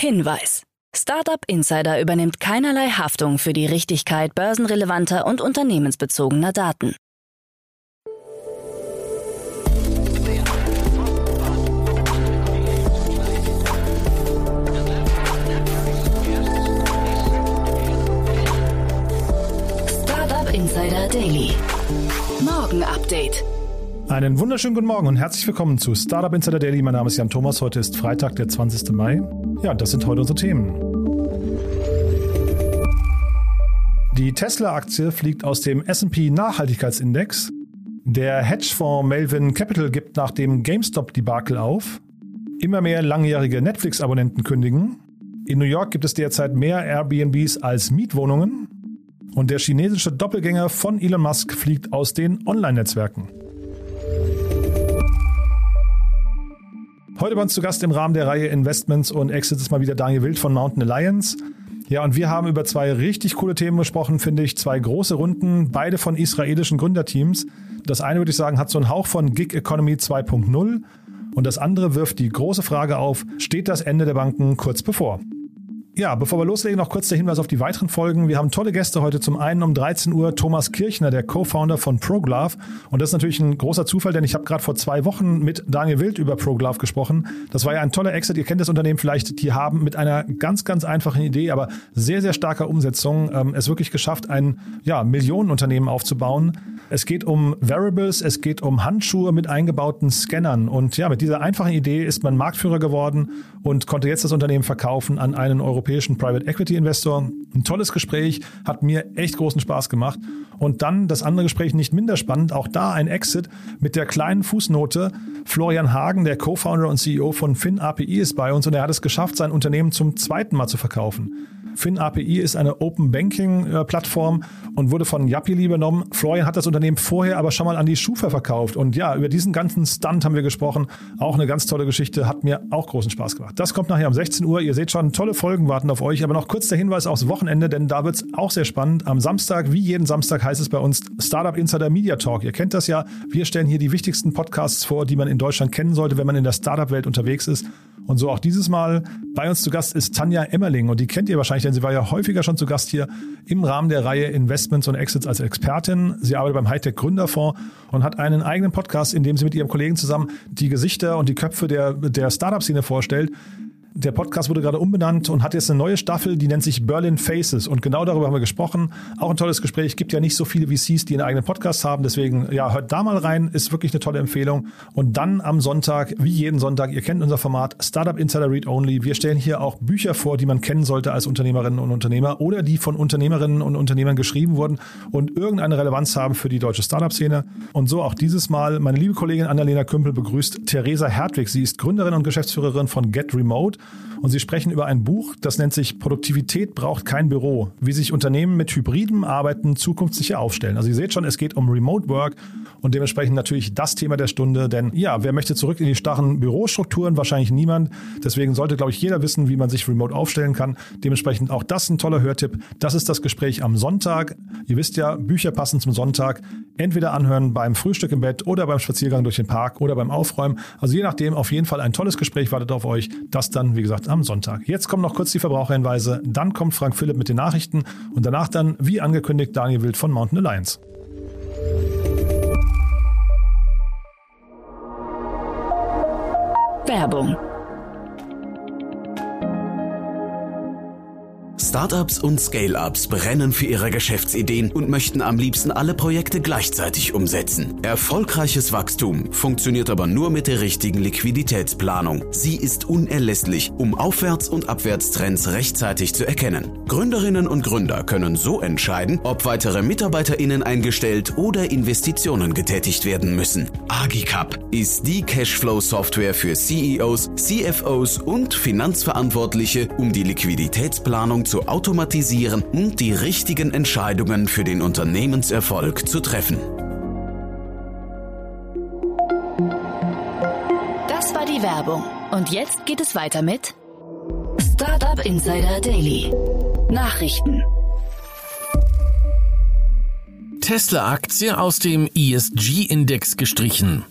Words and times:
Hinweis. 0.00 0.62
Startup 0.96 1.44
Insider 1.46 2.00
übernimmt 2.00 2.40
keinerlei 2.40 2.88
Haftung 2.88 3.36
für 3.36 3.52
die 3.52 3.66
Richtigkeit 3.66 4.34
börsenrelevanter 4.34 5.26
und 5.26 5.42
unternehmensbezogener 5.42 6.52
Daten. 6.52 6.96
Startup 20.02 20.54
Insider 20.54 21.08
Daily. 21.08 21.50
Morgen 22.40 22.82
Update. 22.84 23.44
Einen 24.08 24.40
wunderschönen 24.40 24.74
guten 24.74 24.86
Morgen 24.86 25.08
und 25.08 25.16
herzlich 25.16 25.46
willkommen 25.46 25.76
zu 25.76 25.94
Startup 25.94 26.32
Insider 26.32 26.58
Daily. 26.58 26.80
Mein 26.80 26.94
Name 26.94 27.08
ist 27.08 27.18
Jan 27.18 27.28
Thomas. 27.28 27.60
Heute 27.60 27.80
ist 27.80 27.98
Freitag, 27.98 28.36
der 28.36 28.48
20. 28.48 28.92
Mai. 28.92 29.20
Ja, 29.62 29.74
das 29.74 29.90
sind 29.90 30.06
heute 30.06 30.22
unsere 30.22 30.38
Themen. 30.38 30.74
Die 34.16 34.32
Tesla-Aktie 34.32 35.12
fliegt 35.12 35.44
aus 35.44 35.60
dem 35.60 35.84
SP 35.84 36.30
Nachhaltigkeitsindex. 36.30 37.52
Der 38.04 38.42
Hedgefonds 38.42 39.06
Melvin 39.06 39.52
Capital 39.52 39.90
gibt 39.90 40.16
nach 40.16 40.30
dem 40.30 40.62
GameStop-Debakel 40.62 41.58
auf. 41.58 42.00
Immer 42.58 42.80
mehr 42.80 43.02
langjährige 43.02 43.60
Netflix-Abonnenten 43.60 44.44
kündigen. 44.44 44.96
In 45.46 45.58
New 45.58 45.66
York 45.66 45.90
gibt 45.90 46.06
es 46.06 46.14
derzeit 46.14 46.54
mehr 46.54 46.84
Airbnbs 46.84 47.58
als 47.58 47.90
Mietwohnungen. 47.90 48.68
Und 49.34 49.50
der 49.50 49.58
chinesische 49.58 50.10
Doppelgänger 50.10 50.70
von 50.70 51.00
Elon 51.00 51.20
Musk 51.20 51.52
fliegt 51.52 51.92
aus 51.92 52.14
den 52.14 52.46
Online-Netzwerken. 52.46 53.28
Heute 57.20 57.36
bei 57.36 57.42
uns 57.42 57.52
zu 57.52 57.60
Gast 57.60 57.82
im 57.82 57.90
Rahmen 57.90 58.14
der 58.14 58.26
Reihe 58.26 58.46
Investments 58.46 59.10
und 59.10 59.28
Exits 59.28 59.60
ist 59.60 59.70
mal 59.70 59.82
wieder 59.82 59.94
Daniel 59.94 60.22
Wild 60.22 60.38
von 60.38 60.54
Mountain 60.54 60.90
Alliance. 60.90 61.36
Ja, 61.90 62.02
und 62.02 62.16
wir 62.16 62.30
haben 62.30 62.46
über 62.48 62.64
zwei 62.64 62.94
richtig 62.94 63.34
coole 63.34 63.54
Themen 63.54 63.76
gesprochen, 63.76 64.18
finde 64.18 64.42
ich. 64.42 64.56
Zwei 64.56 64.78
große 64.78 65.16
Runden, 65.16 65.70
beide 65.70 65.98
von 65.98 66.16
israelischen 66.16 66.78
Gründerteams. 66.78 67.46
Das 67.84 68.00
eine, 68.00 68.20
würde 68.20 68.30
ich 68.30 68.36
sagen, 68.38 68.58
hat 68.58 68.70
so 68.70 68.78
einen 68.78 68.88
Hauch 68.88 69.06
von 69.06 69.34
Gig 69.34 69.52
Economy 69.52 69.96
2.0 69.96 70.80
und 71.34 71.46
das 71.46 71.58
andere 71.58 71.94
wirft 71.94 72.20
die 72.20 72.30
große 72.30 72.62
Frage 72.62 72.96
auf, 72.96 73.26
steht 73.36 73.68
das 73.68 73.82
Ende 73.82 74.06
der 74.06 74.14
Banken 74.14 74.56
kurz 74.56 74.82
bevor? 74.82 75.20
Ja, 75.96 76.14
bevor 76.14 76.38
wir 76.38 76.44
loslegen, 76.44 76.78
noch 76.78 76.88
kurz 76.88 77.08
der 77.08 77.18
Hinweis 77.18 77.40
auf 77.40 77.48
die 77.48 77.58
weiteren 77.58 77.88
Folgen. 77.88 78.28
Wir 78.28 78.38
haben 78.38 78.52
tolle 78.52 78.70
Gäste 78.70 79.02
heute. 79.02 79.18
Zum 79.18 79.36
einen 79.36 79.64
um 79.64 79.74
13 79.74 80.12
Uhr 80.12 80.36
Thomas 80.36 80.70
Kirchner, 80.70 81.10
der 81.10 81.24
Co-Founder 81.24 81.78
von 81.78 81.98
ProGlove. 81.98 82.56
Und 82.90 83.02
das 83.02 83.08
ist 83.08 83.12
natürlich 83.14 83.40
ein 83.40 83.58
großer 83.58 83.84
Zufall, 83.86 84.12
denn 84.12 84.22
ich 84.22 84.34
habe 84.34 84.44
gerade 84.44 84.62
vor 84.62 84.76
zwei 84.76 85.04
Wochen 85.04 85.40
mit 85.40 85.64
Daniel 85.66 85.98
Wild 85.98 86.18
über 86.18 86.36
ProGlove 86.36 86.78
gesprochen. 86.78 87.26
Das 87.50 87.64
war 87.64 87.74
ja 87.74 87.80
ein 87.80 87.90
toller 87.90 88.14
Exit. 88.14 88.38
Ihr 88.38 88.44
kennt 88.44 88.60
das 88.60 88.68
Unternehmen 88.68 89.00
vielleicht. 89.00 89.42
Die 89.42 89.52
haben 89.52 89.82
mit 89.82 89.96
einer 89.96 90.22
ganz, 90.22 90.64
ganz 90.64 90.84
einfachen 90.84 91.22
Idee, 91.22 91.50
aber 91.50 91.66
sehr, 91.92 92.22
sehr 92.22 92.34
starker 92.34 92.68
Umsetzung 92.68 93.28
ähm, 93.34 93.54
es 93.56 93.68
wirklich 93.68 93.90
geschafft, 93.90 94.30
ein 94.30 94.60
ja, 94.84 95.02
Millionenunternehmen 95.02 95.88
aufzubauen. 95.88 96.56
Es 96.88 97.04
geht 97.04 97.24
um 97.24 97.56
Variables, 97.60 98.22
es 98.22 98.40
geht 98.40 98.62
um 98.62 98.84
Handschuhe 98.84 99.32
mit 99.32 99.48
eingebauten 99.48 100.10
Scannern. 100.10 100.68
Und 100.68 100.96
ja, 100.96 101.08
mit 101.08 101.20
dieser 101.20 101.40
einfachen 101.40 101.72
Idee 101.72 102.04
ist 102.04 102.22
man 102.22 102.36
Marktführer 102.36 102.78
geworden 102.78 103.30
und 103.64 103.88
konnte 103.88 104.08
jetzt 104.08 104.22
das 104.24 104.30
Unternehmen 104.30 104.64
verkaufen 104.64 105.18
an 105.18 105.34
einen 105.34 105.60
europäischen 105.60 105.79
europäischen 105.80 106.18
Private 106.18 106.46
Equity 106.46 106.76
Investor. 106.76 107.30
Ein 107.54 107.64
tolles 107.64 107.90
Gespräch, 107.92 108.40
hat 108.66 108.82
mir 108.82 109.06
echt 109.16 109.38
großen 109.38 109.62
Spaß 109.62 109.88
gemacht. 109.88 110.18
Und 110.58 110.82
dann 110.82 111.08
das 111.08 111.22
andere 111.22 111.44
Gespräch 111.44 111.72
nicht 111.72 111.94
minder 111.94 112.18
spannend, 112.18 112.52
auch 112.52 112.68
da 112.68 112.92
ein 112.92 113.08
Exit 113.08 113.48
mit 113.78 113.96
der 113.96 114.04
kleinen 114.04 114.42
Fußnote. 114.42 115.10
Florian 115.46 115.94
Hagen, 115.94 116.24
der 116.24 116.36
Co-Founder 116.36 116.86
und 116.86 116.98
CEO 116.98 117.32
von 117.32 117.54
FinAPI 117.54 118.18
ist 118.18 118.36
bei 118.36 118.52
uns 118.52 118.66
und 118.66 118.74
er 118.74 118.82
hat 118.82 118.90
es 118.90 119.00
geschafft, 119.00 119.36
sein 119.36 119.52
Unternehmen 119.52 119.90
zum 119.90 120.16
zweiten 120.16 120.54
Mal 120.54 120.66
zu 120.66 120.76
verkaufen. 120.76 121.46
FinAPI 121.80 122.38
ist 122.38 122.56
eine 122.56 122.80
Open 122.80 123.10
Banking 123.10 123.66
äh, 123.66 123.84
Plattform 123.84 124.44
und 124.76 124.90
wurde 124.90 125.04
von 125.04 125.26
Yappi 125.26 125.52
übernommen. 125.52 126.04
Florian 126.12 126.46
hat 126.46 126.56
das 126.56 126.66
Unternehmen 126.66 126.96
vorher 126.96 127.38
aber 127.38 127.50
schon 127.50 127.66
mal 127.66 127.76
an 127.76 127.86
die 127.86 127.96
Schufa 127.96 128.30
verkauft. 128.30 128.76
Und 128.76 128.96
ja, 128.96 129.16
über 129.16 129.28
diesen 129.28 129.52
ganzen 129.52 129.86
Stunt 129.86 130.24
haben 130.24 130.34
wir 130.34 130.42
gesprochen. 130.42 130.86
Auch 131.18 131.34
eine 131.34 131.46
ganz 131.46 131.66
tolle 131.66 131.86
Geschichte, 131.86 132.28
hat 132.28 132.44
mir 132.44 132.60
auch 132.70 132.86
großen 132.86 133.10
Spaß 133.10 133.36
gemacht. 133.36 133.58
Das 133.58 133.74
kommt 133.74 133.88
nachher 133.88 134.08
um 134.08 134.14
16 134.14 134.44
Uhr. 134.44 134.60
Ihr 134.60 134.74
seht 134.74 134.90
schon, 134.90 135.12
tolle 135.12 135.34
Folgen 135.34 135.68
warten 135.68 135.90
auf 135.90 136.02
euch. 136.02 136.22
Aber 136.22 136.34
noch 136.34 136.48
kurz 136.48 136.68
der 136.68 136.78
Hinweis 136.78 137.06
aufs 137.06 137.28
Wochenende, 137.28 137.68
denn 137.68 137.88
da 137.88 138.04
wird 138.04 138.16
es 138.16 138.24
auch 138.34 138.50
sehr 138.50 138.64
spannend. 138.64 139.06
Am 139.06 139.20
Samstag, 139.20 139.72
wie 139.72 139.80
jeden 139.80 140.06
Samstag, 140.06 140.44
heißt 140.44 140.60
es 140.60 140.68
bei 140.68 140.78
uns 140.78 141.00
Startup 141.18 141.56
Insider 141.56 141.88
Media 141.88 142.16
Talk. 142.16 142.44
Ihr 142.44 142.52
kennt 142.52 142.74
das 142.74 142.86
ja. 142.86 143.04
Wir 143.30 143.44
stellen 143.44 143.66
hier 143.66 143.78
die 143.78 143.92
wichtigsten 143.92 144.32
Podcasts 144.32 144.84
vor, 144.84 145.06
die 145.06 145.16
man 145.16 145.28
in 145.28 145.38
Deutschland 145.38 145.72
kennen 145.72 145.94
sollte, 145.94 146.18
wenn 146.18 146.26
man 146.26 146.36
in 146.36 146.44
der 146.44 146.52
Startup-Welt 146.52 147.06
unterwegs 147.06 147.48
ist. 147.48 147.64
Und 148.10 148.16
so 148.16 148.28
auch 148.28 148.40
dieses 148.40 148.68
Mal 148.68 149.04
bei 149.36 149.48
uns 149.48 149.62
zu 149.62 149.70
Gast 149.70 149.94
ist 149.94 150.16
Tanja 150.16 150.42
Emmerling 150.42 150.88
und 150.88 150.98
die 150.98 151.06
kennt 151.06 151.28
ihr 151.28 151.36
wahrscheinlich, 151.36 151.62
denn 151.62 151.72
sie 151.72 151.84
war 151.84 151.92
ja 151.92 152.10
häufiger 152.10 152.42
schon 152.42 152.56
zu 152.56 152.66
Gast 152.66 152.88
hier 152.88 153.06
im 153.46 153.62
Rahmen 153.62 153.88
der 153.88 154.04
Reihe 154.04 154.24
Investments 154.24 154.88
und 154.88 154.96
Exits 154.96 155.28
als 155.28 155.38
Expertin. 155.38 156.16
Sie 156.20 156.34
arbeitet 156.34 156.56
beim 156.56 156.68
Hightech 156.68 156.96
Gründerfonds 156.96 157.60
und 157.92 158.02
hat 158.02 158.18
einen 158.18 158.42
eigenen 158.42 158.72
Podcast, 158.72 159.14
in 159.14 159.22
dem 159.22 159.36
sie 159.36 159.44
mit 159.44 159.54
ihrem 159.54 159.68
Kollegen 159.68 159.94
zusammen 159.94 160.30
die 160.50 160.68
Gesichter 160.68 161.18
und 161.18 161.28
die 161.28 161.36
Köpfe 161.36 161.68
der, 161.68 161.92
der 161.92 162.32
Startup-Szene 162.32 162.82
vorstellt. 162.82 163.30
Der 163.94 164.12
Podcast 164.12 164.48
wurde 164.48 164.60
gerade 164.60 164.78
umbenannt 164.78 165.28
und 165.30 165.42
hat 165.42 165.52
jetzt 165.52 165.68
eine 165.68 165.78
neue 165.78 165.96
Staffel, 165.96 166.36
die 166.36 166.46
nennt 166.46 166.62
sich 166.62 166.86
Berlin 166.86 167.18
Faces. 167.18 167.66
Und 167.66 167.82
genau 167.82 168.04
darüber 168.04 168.26
haben 168.26 168.32
wir 168.32 168.40
gesprochen. 168.40 168.92
Auch 169.18 169.30
ein 169.30 169.36
tolles 169.36 169.60
Gespräch. 169.60 169.96
Gibt 169.96 170.12
ja 170.12 170.20
nicht 170.20 170.36
so 170.36 170.44
viele 170.44 170.68
VCs, 170.68 171.06
die 171.06 171.14
einen 171.14 171.22
eigenen 171.22 171.44
Podcast 171.44 171.84
haben. 171.84 172.04
Deswegen, 172.04 172.52
ja, 172.52 172.72
hört 172.72 172.92
da 172.92 173.02
mal 173.02 173.16
rein. 173.16 173.50
Ist 173.52 173.72
wirklich 173.72 173.92
eine 173.92 173.98
tolle 173.98 174.20
Empfehlung. 174.20 174.68
Und 174.92 175.16
dann 175.16 175.40
am 175.40 175.60
Sonntag, 175.60 176.14
wie 176.18 176.30
jeden 176.30 176.60
Sonntag, 176.60 176.92
ihr 176.92 177.02
kennt 177.02 177.20
unser 177.20 177.36
Format 177.36 177.76
Startup 177.80 178.16
Insider 178.16 178.48
Read 178.48 178.68
Only. 178.68 179.02
Wir 179.02 179.16
stellen 179.16 179.36
hier 179.36 179.60
auch 179.60 179.76
Bücher 179.80 180.14
vor, 180.14 180.36
die 180.36 180.46
man 180.46 180.60
kennen 180.60 180.84
sollte 180.84 181.12
als 181.12 181.26
Unternehmerinnen 181.26 181.80
und 181.80 181.90
Unternehmer 181.90 182.40
oder 182.40 182.62
die 182.62 182.78
von 182.78 182.94
Unternehmerinnen 182.94 183.60
und 183.60 183.74
Unternehmern 183.74 184.14
geschrieben 184.14 184.54
wurden 184.54 184.78
und 185.10 185.36
irgendeine 185.36 185.76
Relevanz 185.76 186.14
haben 186.14 186.36
für 186.36 186.48
die 186.48 186.60
deutsche 186.60 186.84
Startup-Szene. 186.84 187.44
Und 187.72 187.88
so 187.88 188.02
auch 188.02 188.14
dieses 188.14 188.50
Mal 188.50 188.78
meine 188.78 188.98
liebe 188.98 189.14
Kollegin 189.14 189.46
Annalena 189.46 189.82
Kümpel 189.82 190.12
begrüßt 190.12 190.66
Theresa 190.66 191.08
Hertwig. 191.08 191.48
Sie 191.48 191.62
ist 191.62 191.76
Gründerin 191.76 192.14
und 192.14 192.22
Geschäftsführerin 192.22 192.86
von 192.86 193.10
Get 193.10 193.34
Remote 193.34 193.79
und 194.22 194.30
Sie 194.30 194.40
sprechen 194.40 194.70
über 194.70 194.86
ein 194.86 195.02
Buch, 195.02 195.34
das 195.40 195.58
nennt 195.58 195.72
sich 195.72 195.98
Produktivität 195.98 196.74
braucht 196.74 197.04
kein 197.04 197.28
Büro, 197.28 197.70
wie 197.80 197.92
sich 197.92 198.12
Unternehmen 198.12 198.56
mit 198.56 198.70
hybridem 198.74 199.24
Arbeiten 199.24 199.76
zukunftssicher 199.76 200.38
aufstellen. 200.38 200.76
Also 200.76 200.88
ihr 200.88 200.94
seht 200.94 201.14
schon, 201.14 201.24
es 201.24 201.38
geht 201.38 201.56
um 201.56 201.68
Remote 201.68 202.08
Work 202.08 202.36
und 202.82 202.94
dementsprechend 202.94 203.34
natürlich 203.34 203.74
das 203.74 203.94
Thema 203.94 204.16
der 204.16 204.26
Stunde, 204.26 204.68
denn 204.68 204.92
ja, 204.94 205.22
wer 205.22 205.32
möchte 205.32 205.54
zurück 205.54 205.80
in 205.80 205.86
die 205.86 205.94
starren 205.94 206.40
Bürostrukturen? 206.40 207.16
Wahrscheinlich 207.16 207.50
niemand. 207.50 207.90
Deswegen 208.22 208.54
sollte, 208.54 208.76
glaube 208.76 208.92
ich, 208.92 209.00
jeder 209.00 209.22
wissen, 209.22 209.48
wie 209.48 209.56
man 209.56 209.70
sich 209.70 209.88
remote 209.88 210.14
aufstellen 210.14 210.52
kann. 210.52 210.76
Dementsprechend 210.98 211.50
auch 211.50 211.62
das 211.62 211.88
ein 211.88 211.98
toller 211.98 212.20
Hörtipp. 212.20 212.58
Das 212.78 212.94
ist 212.94 213.08
das 213.08 213.22
Gespräch 213.22 213.62
am 213.62 213.76
Sonntag. 213.76 214.36
Ihr 214.66 214.76
wisst 214.76 214.96
ja, 214.96 215.16
Bücher 215.16 215.50
passen 215.50 215.80
zum 215.80 215.92
Sonntag. 215.92 216.42
Entweder 216.76 217.12
anhören 217.12 217.52
beim 217.52 217.74
Frühstück 217.74 218.12
im 218.12 218.20
Bett 218.20 218.46
oder 218.46 218.66
beim 218.66 218.78
Spaziergang 218.78 219.24
durch 219.24 219.36
den 219.36 219.46
Park 219.46 219.80
oder 219.80 219.94
beim 219.94 220.10
Aufräumen. 220.10 220.58
Also 220.78 220.94
je 220.94 221.02
nachdem, 221.02 221.34
auf 221.34 221.52
jeden 221.52 221.66
Fall 221.66 221.80
ein 221.80 221.92
tolles 221.92 222.16
Gespräch 222.16 222.52
wartet 222.52 222.72
auf 222.72 222.84
euch. 222.84 223.10
Das 223.30 223.50
dann, 223.50 223.69
wie 223.76 223.82
gesagt, 223.82 224.08
am 224.08 224.22
Sonntag. 224.22 224.68
Jetzt 224.68 224.88
kommen 224.88 225.02
noch 225.02 225.14
kurz 225.14 225.32
die 225.32 225.38
Verbraucherhinweise, 225.38 226.22
dann 226.24 226.52
kommt 226.52 226.74
Frank 226.74 226.96
Philipp 226.96 227.16
mit 227.16 227.28
den 227.28 227.36
Nachrichten 227.36 227.84
und 228.14 228.26
danach 228.26 228.48
dann, 228.48 228.76
wie 228.78 229.00
angekündigt, 229.00 229.56
Daniel 229.56 229.82
Wild 229.82 229.96
von 229.96 230.10
Mountain 230.10 230.38
Alliance. 230.38 230.78
Werbung 236.86 237.36
Startups 241.70 242.18
und 242.18 242.40
Scale-ups 242.40 243.06
brennen 243.06 243.52
für 243.52 243.66
ihre 243.66 243.92
Geschäftsideen 243.92 244.72
und 244.72 244.88
möchten 244.88 245.22
am 245.22 245.38
liebsten 245.38 245.70
alle 245.70 245.94
Projekte 245.94 246.40
gleichzeitig 246.40 247.14
umsetzen. 247.14 247.78
Erfolgreiches 247.84 248.72
Wachstum 248.72 249.32
funktioniert 249.32 249.88
aber 249.88 250.08
nur 250.08 250.30
mit 250.30 250.48
der 250.48 250.60
richtigen 250.60 250.98
Liquiditätsplanung. 250.98 252.24
Sie 252.32 252.56
ist 252.56 252.86
unerlässlich, 252.86 253.70
um 253.78 253.96
Aufwärts- 253.96 254.48
und 254.48 254.68
Abwärtstrends 254.68 255.46
rechtzeitig 255.52 256.12
zu 256.12 256.26
erkennen. 256.26 256.72
Gründerinnen 256.88 257.46
und 257.46 257.62
Gründer 257.62 258.02
können 258.02 258.34
so 258.34 258.60
entscheiden, 258.60 259.20
ob 259.22 259.44
weitere 259.44 259.82
MitarbeiterInnen 259.82 260.64
eingestellt 260.64 261.38
oder 261.38 261.70
Investitionen 261.70 262.52
getätigt 262.52 263.04
werden 263.04 263.36
müssen. 263.36 263.70
Agicap 263.86 264.58
ist 264.72 265.06
die 265.06 265.22
Cashflow-Software 265.22 266.34
für 266.34 266.54
CEOs, 266.54 267.30
CFOs 267.36 268.18
und 268.18 268.54
Finanzverantwortliche, 268.54 269.88
um 269.98 270.12
die 270.12 270.24
Liquiditätsplanung 270.24 271.44
zu 271.44 271.59
automatisieren 271.66 272.62
und 272.62 273.00
die 273.00 273.12
richtigen 273.12 273.72
Entscheidungen 273.72 274.48
für 274.48 274.64
den 274.64 274.82
Unternehmenserfolg 274.82 276.08
zu 276.08 276.20
treffen. 276.20 276.58
Das 281.08 281.34
war 281.34 281.46
die 281.46 281.62
Werbung. 281.62 282.04
Und 282.30 282.50
jetzt 282.50 282.86
geht 282.86 283.00
es 283.00 283.14
weiter 283.14 283.42
mit 283.42 283.74
Startup 284.72 285.24
Insider 285.24 285.80
Daily. 285.80 286.32
Nachrichten. 286.90 287.62
Tesla-Aktie 290.60 291.58
aus 291.58 291.78
dem 291.78 292.08
ESG-Index 292.14 293.36
gestrichen. 293.36 294.04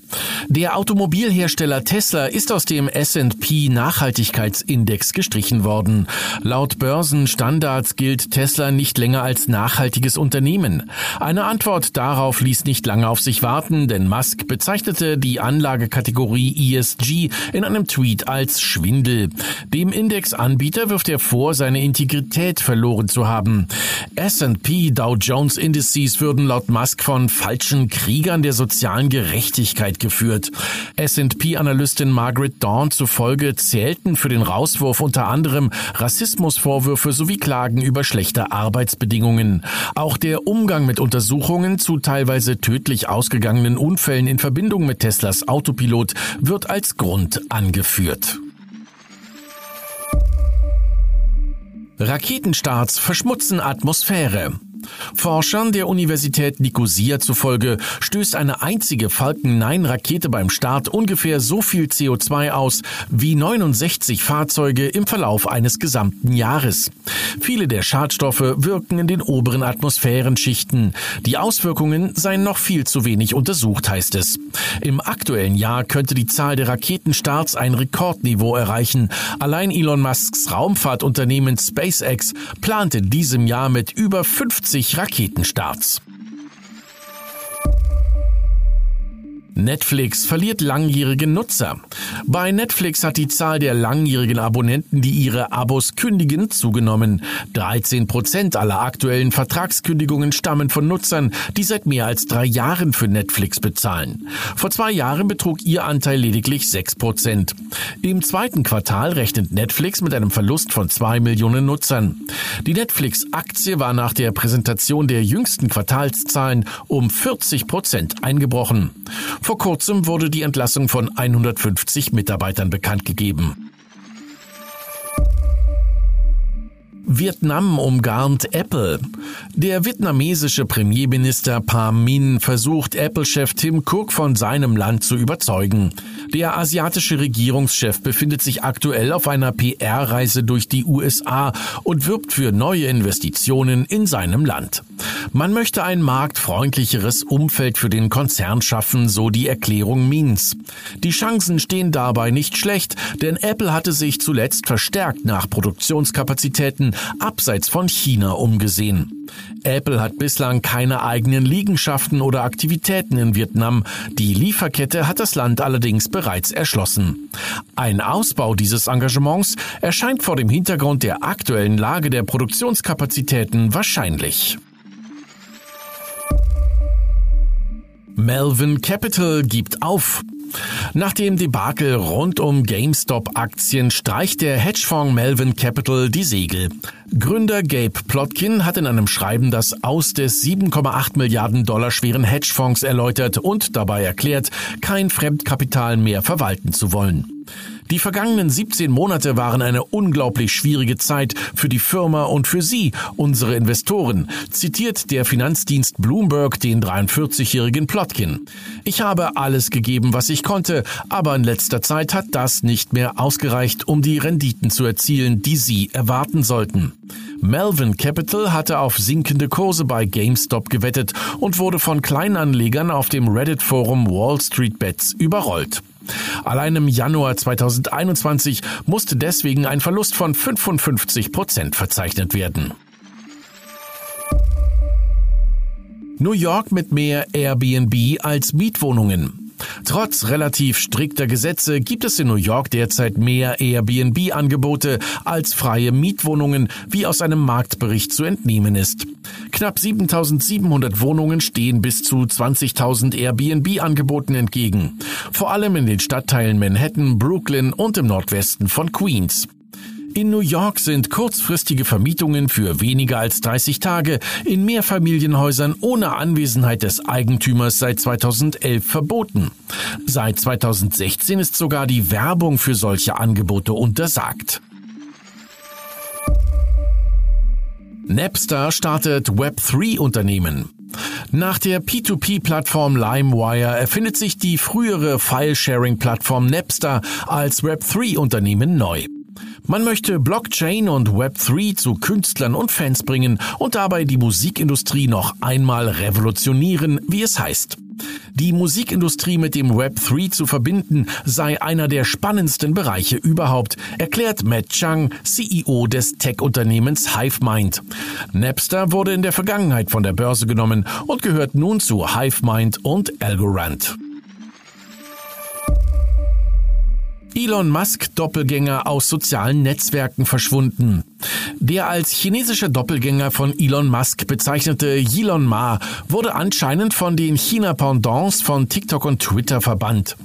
Der 0.48 0.76
Automobilhersteller 0.78 1.84
Tesla 1.84 2.26
ist 2.26 2.52
aus 2.52 2.66
dem 2.66 2.88
S&P 2.88 3.70
Nachhaltigkeitsindex 3.70 5.14
gestrichen 5.14 5.64
worden. 5.64 6.08
Laut 6.42 6.80
Börsenstandards 6.80 7.96
gilt 7.96 8.32
Tesla 8.32 8.72
nicht 8.72 8.98
länger 8.98 9.22
als 9.22 9.48
nachhaltiges 9.48 10.18
Unternehmen. 10.18 10.90
Eine 11.20 11.44
Antwort 11.44 11.98
darauf 11.98 12.42
ließ 12.42 12.66
nicht 12.66 12.86
lange 12.86 13.08
auf 13.08 13.20
sich 13.20 13.44
warten, 13.44 13.88
denn 13.88 14.08
Musk 14.08 14.48
bezeichnete 14.48 15.18
die 15.18 15.40
Anlagekategorie 15.40 16.76
ESG 16.76 17.30
in 17.54 17.64
einem 17.64 17.88
Tweet 17.88 18.28
als 18.28 18.62
Schwindel. 18.62 19.30
Dem 19.68 19.92
Indexanbieter 19.92 20.90
wirft 20.90 21.10
er 21.10 21.20
vor, 21.20 21.54
seine 21.54 21.84
Integrität 21.84 22.60
verloren 22.60 23.08
zu 23.08 23.28
haben. 23.28 23.68
S&P 24.16 24.92
Dow 24.92 25.16
Jones 25.16 25.58
Indices 25.58 26.22
würden 26.22 26.48
laut 26.48 26.70
Musk 26.70 27.04
von 27.04 27.30
falschen 27.30 27.90
Kriegern 27.90 28.42
der 28.42 28.54
sozialen 28.54 29.10
Gerechtigkeit 29.10 29.99
geführt. 30.00 30.52
S&P-Analystin 30.96 32.10
Margaret 32.10 32.56
Dawn 32.60 32.92
zufolge 32.92 33.56
zählten 33.56 34.16
für 34.16 34.30
den 34.30 34.42
Rauswurf 34.42 35.02
unter 35.02 35.28
anderem 35.28 35.72
Rassismusvorwürfe 35.96 37.12
sowie 37.12 37.38
Klagen 37.38 37.82
über 37.82 38.04
schlechte 38.04 38.52
Arbeitsbedingungen. 38.52 39.66
Auch 39.96 40.18
der 40.18 40.48
Umgang 40.48 40.86
mit 40.86 41.00
Untersuchungen 41.00 41.80
zu 41.80 42.00
teilweise 42.00 42.60
tödlich 42.60 43.10
ausgegangenen 43.10 43.78
Unfällen 43.78 44.28
in 44.28 44.40
Verbindung 44.40 44.86
mit 44.86 45.00
Teslas 45.00 45.48
Autopilot 45.48 46.14
wird 46.40 46.70
als 46.70 46.98
Grund 46.98 47.42
angeführt. 47.50 48.40
Raketenstarts 52.00 52.98
verschmutzen 52.98 53.60
Atmosphäre. 53.60 54.54
Forschern 55.16 55.72
der 55.72 55.88
Universität 55.88 56.60
Nicosia 56.60 57.20
zufolge 57.20 57.78
stößt 58.00 58.36
eine 58.36 58.62
einzige 58.62 59.10
Falcon 59.10 59.58
9 59.58 59.86
Rakete 59.86 60.30
beim 60.30 60.50
Start 60.50 60.88
ungefähr 60.88 61.40
so 61.40 61.62
viel 61.62 61.86
CO2 61.86 62.52
aus 62.52 62.82
wie 63.10 63.36
69 63.36 64.24
Fahrzeuge 64.24 64.88
im 64.88 65.08
Verlauf 65.08 65.48
eines 65.48 65.80
gesamten 65.80 66.34
Jahres. 66.34 66.92
Viele 67.42 67.68
der 67.68 67.82
Schadstoffe 67.82 68.56
wirken 68.58 69.00
in 69.00 69.08
den 69.08 69.22
oberen 69.22 69.64
Atmosphärenschichten. 69.64 70.94
Die 71.26 71.38
Auswirkungen 71.38 72.16
seien 72.16 72.44
noch 72.44 72.58
viel 72.58 72.86
zu 72.86 73.06
wenig 73.06 73.34
untersucht, 73.34 73.90
heißt 73.90 74.16
es. 74.16 74.38
Im 74.82 75.02
aktuellen 75.02 75.56
Jahr 75.56 75.84
könnte 75.84 76.16
die 76.16 76.26
Zahl 76.26 76.56
der 76.56 76.68
Raketenstarts 76.68 77.56
ein 77.56 77.74
Rekordniveau 77.74 78.56
erreichen. 78.56 79.10
Allein 79.40 79.72
Elon 79.72 80.02
Musks 80.02 80.52
Raumfahrtunternehmen 80.52 81.58
SpaceX 81.58 82.34
plante 82.62 83.02
diesem 83.02 83.48
Jahr 83.48 83.70
mit 83.70 83.92
über 83.92 84.24
50 84.24 84.79
50 84.82 84.96
Raketenstarts. 84.96 86.09
Netflix 89.56 90.26
verliert 90.26 90.62
langjährige 90.62 91.28
Nutzer. 91.28 91.80
Bei 92.26 92.52
Netflix 92.52 93.04
hat 93.04 93.18
die 93.18 93.28
Zahl 93.28 93.60
der 93.60 93.74
langjährigen 93.74 94.40
Abonnenten, 94.40 95.02
die 95.02 95.12
ihre 95.12 95.52
Abos 95.52 95.96
kündigen, 95.96 96.50
zugenommen. 96.50 97.24
13 97.54 98.08
Prozent 98.08 98.56
aller 98.56 98.82
aktuellen 98.82 99.32
Vertragskündigungen 99.32 100.32
stammen 100.32 100.70
von 100.70 100.88
Nutzern, 100.88 101.34
die 101.58 101.64
seit 101.64 101.86
mehr 101.86 102.06
als 102.06 102.26
drei 102.26 102.46
Jahren 102.46 102.94
für 102.94 103.08
Netflix 103.08 103.60
bezahlen. 103.60 104.28
Vor 104.56 104.72
zwei 104.72 104.92
Jahren 104.92 105.28
betrug 105.28 105.62
ihr 105.64 105.84
Anteil 105.84 106.20
lediglich 106.20 106.70
6 106.70 106.96
Prozent. 106.96 107.56
Im 108.02 108.22
zweiten 108.22 108.64
Quartal 108.64 109.14
rechnet 109.14 109.52
Netflix 109.52 110.02
mit 110.02 110.14
einem 110.14 110.32
Verlust 110.32 110.72
von 110.74 110.90
zwei 110.90 111.20
Millionen 111.20 111.66
Nutzern. 111.66 112.22
Die 112.66 112.74
Netflix-Aktie 112.74 113.80
war 113.80 113.94
nach 113.94 114.14
der 114.14 114.32
Präsentation 114.32 115.08
der 115.08 115.24
jüngsten 115.24 115.70
Quartalszahlen 115.70 116.66
um 116.88 117.10
40 117.10 117.68
Prozent 117.68 118.24
eingebrochen. 118.24 118.92
Vor 119.42 119.58
kurzem 119.58 120.06
wurde 120.06 120.30
die 120.30 120.42
Entlassung 120.44 120.90
von 120.90 121.10
150 121.16 122.12
Mitarbeitern 122.12 122.70
bekannt 122.70 123.06
gegeben. 123.06 123.69
Vietnam 127.12 127.80
umgarnt 127.80 128.54
Apple. 128.54 129.00
Der 129.56 129.84
vietnamesische 129.84 130.66
Premierminister 130.66 131.60
Pham 131.68 132.04
Minh 132.04 132.40
versucht 132.40 132.94
Apple-Chef 132.94 133.56
Tim 133.56 133.80
Cook 133.84 134.14
von 134.14 134.36
seinem 134.36 134.78
Land 134.78 135.04
zu 135.04 135.16
überzeugen. 135.16 135.92
Der 136.32 136.56
asiatische 136.56 137.20
Regierungschef 137.20 138.04
befindet 138.04 138.44
sich 138.44 138.64
aktuell 138.64 139.12
auf 139.12 139.28
einer 139.28 139.52
PR-Reise 139.52 140.44
durch 140.44 140.68
die 140.68 140.86
USA 140.86 141.52
und 141.82 142.06
wirbt 142.06 142.32
für 142.32 142.52
neue 142.52 142.86
Investitionen 142.86 143.86
in 143.86 144.06
seinem 144.06 144.46
Land. 144.46 144.84
Man 145.32 145.52
möchte 145.52 145.84
ein 145.84 146.04
marktfreundlicheres 146.04 147.24
Umfeld 147.24 147.80
für 147.80 147.90
den 147.90 148.10
Konzern 148.10 148.62
schaffen, 148.62 149.10
so 149.10 149.32
die 149.32 149.48
Erklärung 149.48 150.08
Means. 150.10 150.56
Die 150.98 151.10
Chancen 151.10 151.58
stehen 151.58 151.92
dabei 151.92 152.30
nicht 152.30 152.58
schlecht, 152.58 152.96
denn 153.22 153.38
Apple 153.38 153.74
hatte 153.74 153.94
sich 153.94 154.22
zuletzt 154.22 154.68
verstärkt 154.68 155.26
nach 155.26 155.50
Produktionskapazitäten 155.50 156.96
abseits 157.20 157.70
von 157.70 157.90
China 157.90 158.32
umgesehen. 158.32 159.28
Apple 159.64 160.02
hat 160.02 160.18
bislang 160.18 160.62
keine 160.62 161.04
eigenen 161.04 161.46
Liegenschaften 161.46 162.22
oder 162.22 162.44
Aktivitäten 162.44 163.18
in 163.18 163.36
Vietnam. 163.36 163.84
Die 164.12 164.34
Lieferkette 164.34 165.08
hat 165.08 165.20
das 165.20 165.36
Land 165.36 165.62
allerdings 165.62 166.10
bereits 166.10 166.52
erschlossen. 166.52 167.30
Ein 167.76 168.02
Ausbau 168.02 168.56
dieses 168.56 168.88
Engagements 168.88 169.56
erscheint 169.82 170.24
vor 170.24 170.36
dem 170.36 170.50
Hintergrund 170.50 171.04
der 171.04 171.24
aktuellen 171.24 171.78
Lage 171.78 172.10
der 172.10 172.24
Produktionskapazitäten 172.24 173.74
wahrscheinlich. 173.74 174.58
Melvin 178.16 178.82
Capital 178.82 179.44
gibt 179.44 179.82
auf. 179.82 180.22
Nach 180.94 181.14
dem 181.14 181.38
Debakel 181.38 181.94
rund 181.96 182.40
um 182.40 182.64
GameStop-Aktien 182.64 183.92
streicht 183.92 184.42
der 184.42 184.58
Hedgefonds 184.58 185.14
Melvin 185.14 185.56
Capital 185.56 186.10
die 186.10 186.24
Segel. 186.24 186.70
Gründer 187.18 187.64
Gabe 187.64 188.00
Plotkin 188.08 188.66
hat 188.66 188.78
in 188.78 188.88
einem 188.88 189.08
Schreiben 189.08 189.52
das 189.52 189.84
Aus 189.84 190.14
des 190.14 190.44
7,8 190.44 191.18
Milliarden 191.18 191.66
Dollar 191.66 191.92
schweren 191.92 192.24
Hedgefonds 192.24 192.84
erläutert 192.84 193.38
und 193.38 193.76
dabei 193.76 194.04
erklärt, 194.04 194.50
kein 194.82 195.10
Fremdkapital 195.10 195.98
mehr 195.98 196.22
verwalten 196.22 196.74
zu 196.74 196.92
wollen. 196.92 197.39
Die 197.92 197.98
vergangenen 197.98 198.52
17 198.52 198.92
Monate 198.92 199.36
waren 199.36 199.64
eine 199.64 199.84
unglaublich 199.84 200.52
schwierige 200.52 200.98
Zeit 200.98 201.34
für 201.56 201.70
die 201.70 201.80
Firma 201.80 202.26
und 202.26 202.48
für 202.48 202.62
Sie, 202.62 202.92
unsere 203.16 203.56
Investoren, 203.56 204.30
zitiert 204.52 205.10
der 205.10 205.26
Finanzdienst 205.26 205.96
Bloomberg 205.98 206.60
den 206.60 206.84
43-jährigen 206.84 207.88
Plotkin. 207.88 208.46
Ich 208.84 209.02
habe 209.02 209.36
alles 209.38 209.72
gegeben, 209.72 210.14
was 210.14 210.30
ich 210.30 210.44
konnte, 210.44 210.84
aber 211.10 211.36
in 211.36 211.44
letzter 211.44 211.82
Zeit 211.82 212.14
hat 212.14 212.26
das 212.32 212.62
nicht 212.62 212.94
mehr 212.94 213.20
ausgereicht, 213.20 213.88
um 213.88 214.04
die 214.04 214.20
Renditen 214.20 214.70
zu 214.70 214.86
erzielen, 214.86 215.42
die 215.42 215.58
Sie 215.58 215.90
erwarten 215.92 216.44
sollten. 216.44 216.94
Melvin 217.42 217.98
Capital 217.98 218.54
hatte 218.54 218.78
auf 218.78 219.00
sinkende 219.00 219.50
Kurse 219.50 219.86
bei 219.86 220.06
GameStop 220.06 220.70
gewettet 220.70 221.14
und 221.40 221.58
wurde 221.58 221.80
von 221.80 222.04
Kleinanlegern 222.04 222.92
auf 222.92 223.10
dem 223.10 223.30
Reddit-Forum 223.30 224.08
Wall 224.08 224.40
Street 224.40 224.78
Bets 224.78 225.14
überrollt. 225.14 225.82
Allein 226.44 226.76
im 226.76 226.88
Januar 226.88 227.38
2021 227.38 228.62
musste 228.86 229.16
deswegen 229.16 229.66
ein 229.66 229.82
Verlust 229.82 230.16
von 230.16 230.36
55 230.36 231.32
Prozent 231.32 231.76
verzeichnet 231.76 232.34
werden. 232.34 232.74
New 236.22 236.34
York 236.34 236.74
mit 236.74 236.92
mehr 236.92 237.28
Airbnb 237.34 238.18
als 238.22 238.52
Mietwohnungen. 238.52 239.50
Trotz 239.86 240.28
relativ 240.28 240.78
strikter 240.78 241.28
Gesetze 241.28 241.80
gibt 241.80 242.04
es 242.06 242.20
in 242.20 242.28
New 242.28 242.36
York 242.36 242.70
derzeit 242.70 243.18
mehr 243.18 243.60
Airbnb-Angebote 243.60 245.00
als 245.26 245.54
freie 245.54 245.92
Mietwohnungen, 245.92 246.70
wie 246.88 247.06
aus 247.06 247.22
einem 247.22 247.40
Marktbericht 247.40 248.14
zu 248.14 248.24
entnehmen 248.24 248.76
ist. 248.76 249.06
Knapp 249.60 249.78
7700 249.78 251.02
Wohnungen 251.02 251.42
stehen 251.42 251.82
bis 251.82 252.02
zu 252.02 252.22
20.000 252.22 253.14
Airbnb-Angeboten 253.14 254.34
entgegen. 254.34 255.00
Vor 255.34 255.52
allem 255.52 255.76
in 255.76 255.86
den 255.86 256.00
Stadtteilen 256.00 256.60
Manhattan, 256.60 257.20
Brooklyn 257.20 257.74
und 257.74 257.98
im 257.98 258.08
Nordwesten 258.08 258.70
von 258.70 258.94
Queens. 258.94 259.50
In 260.14 260.30
New 260.30 260.40
York 260.40 260.80
sind 260.80 261.10
kurzfristige 261.10 261.84
Vermietungen 261.84 262.48
für 262.48 262.80
weniger 262.80 263.20
als 263.20 263.42
30 263.42 263.80
Tage 263.80 264.20
in 264.46 264.64
Mehrfamilienhäusern 264.64 265.76
ohne 265.82 266.16
Anwesenheit 266.16 266.82
des 266.84 267.06
Eigentümers 267.06 267.80
seit 267.80 268.00
2011 268.00 268.86
verboten. 268.86 269.52
Seit 270.06 270.40
2016 270.40 271.38
ist 271.38 271.58
sogar 271.58 271.86
die 271.86 272.12
Werbung 272.12 272.60
für 272.60 272.76
solche 272.76 273.20
Angebote 273.20 273.74
untersagt. 273.74 274.62
Napster 278.12 278.72
startet 278.72 279.30
Web3-Unternehmen. 279.30 280.70
Nach 281.32 281.60
der 281.60 281.80
P2P-Plattform 281.80 282.96
LimeWire 282.96 283.78
erfindet 283.78 284.18
sich 284.18 284.40
die 284.40 284.58
frühere 284.58 285.20
File-Sharing-Plattform 285.20 286.48
Napster 286.48 287.02
als 287.28 287.62
Web3-Unternehmen 287.62 288.78
neu. 288.78 289.06
Man 289.68 289.84
möchte 289.84 290.20
Blockchain 290.20 290.90
und 290.90 291.10
Web3 291.10 291.76
zu 291.76 291.94
Künstlern 291.94 292.56
und 292.56 292.72
Fans 292.72 293.04
bringen 293.04 293.38
und 293.60 293.76
dabei 293.76 294.06
die 294.06 294.18
Musikindustrie 294.18 295.08
noch 295.08 295.36
einmal 295.42 295.88
revolutionieren, 295.88 297.00
wie 297.08 297.22
es 297.22 297.38
heißt. 297.38 297.78
Die 298.34 298.54
Musikindustrie 298.54 299.38
mit 299.38 299.56
dem 299.56 299.76
Web 299.78 299.96
3 300.04 300.30
zu 300.30 300.46
verbinden, 300.46 301.08
sei 301.26 301.62
einer 301.62 301.88
der 301.88 302.04
spannendsten 302.04 302.74
Bereiche 302.74 303.18
überhaupt, 303.18 303.78
erklärt 303.98 304.44
Matt 304.44 304.70
Chang, 304.70 305.14
CEO 305.24 305.88
des 305.88 306.14
Tech-Unternehmens 306.14 307.18
HiveMind. 307.18 307.82
Napster 308.34 308.92
wurde 308.92 309.14
in 309.14 309.22
der 309.22 309.32
Vergangenheit 309.32 309.92
von 309.92 310.04
der 310.04 310.14
Börse 310.14 310.46
genommen 310.46 310.86
und 311.08 311.22
gehört 311.22 311.56
nun 311.56 311.80
zu 311.80 312.16
HiveMind 312.16 312.84
und 312.86 313.22
Algorand. 313.22 313.98
Elon 317.36 317.70
Musk 317.70 318.16
Doppelgänger 318.16 318.88
aus 318.88 319.08
sozialen 319.08 319.62
Netzwerken 319.62 320.26
verschwunden. 320.26 321.04
Der 321.60 321.90
als 321.90 322.12
chinesischer 322.12 322.70
Doppelgänger 322.70 323.32
von 323.32 323.58
Elon 323.58 323.88
Musk 323.88 324.26
bezeichnete 324.28 324.88
Elon 324.88 325.46
Ma 325.46 325.80
wurde 326.08 326.34
anscheinend 326.36 326.94
von 326.94 327.18
den 327.18 327.36
China-Pendants 327.36 328.42
von 328.42 328.70
TikTok 328.70 329.06
und 329.06 329.20
Twitter 329.20 329.60
verbannt. 329.60 330.16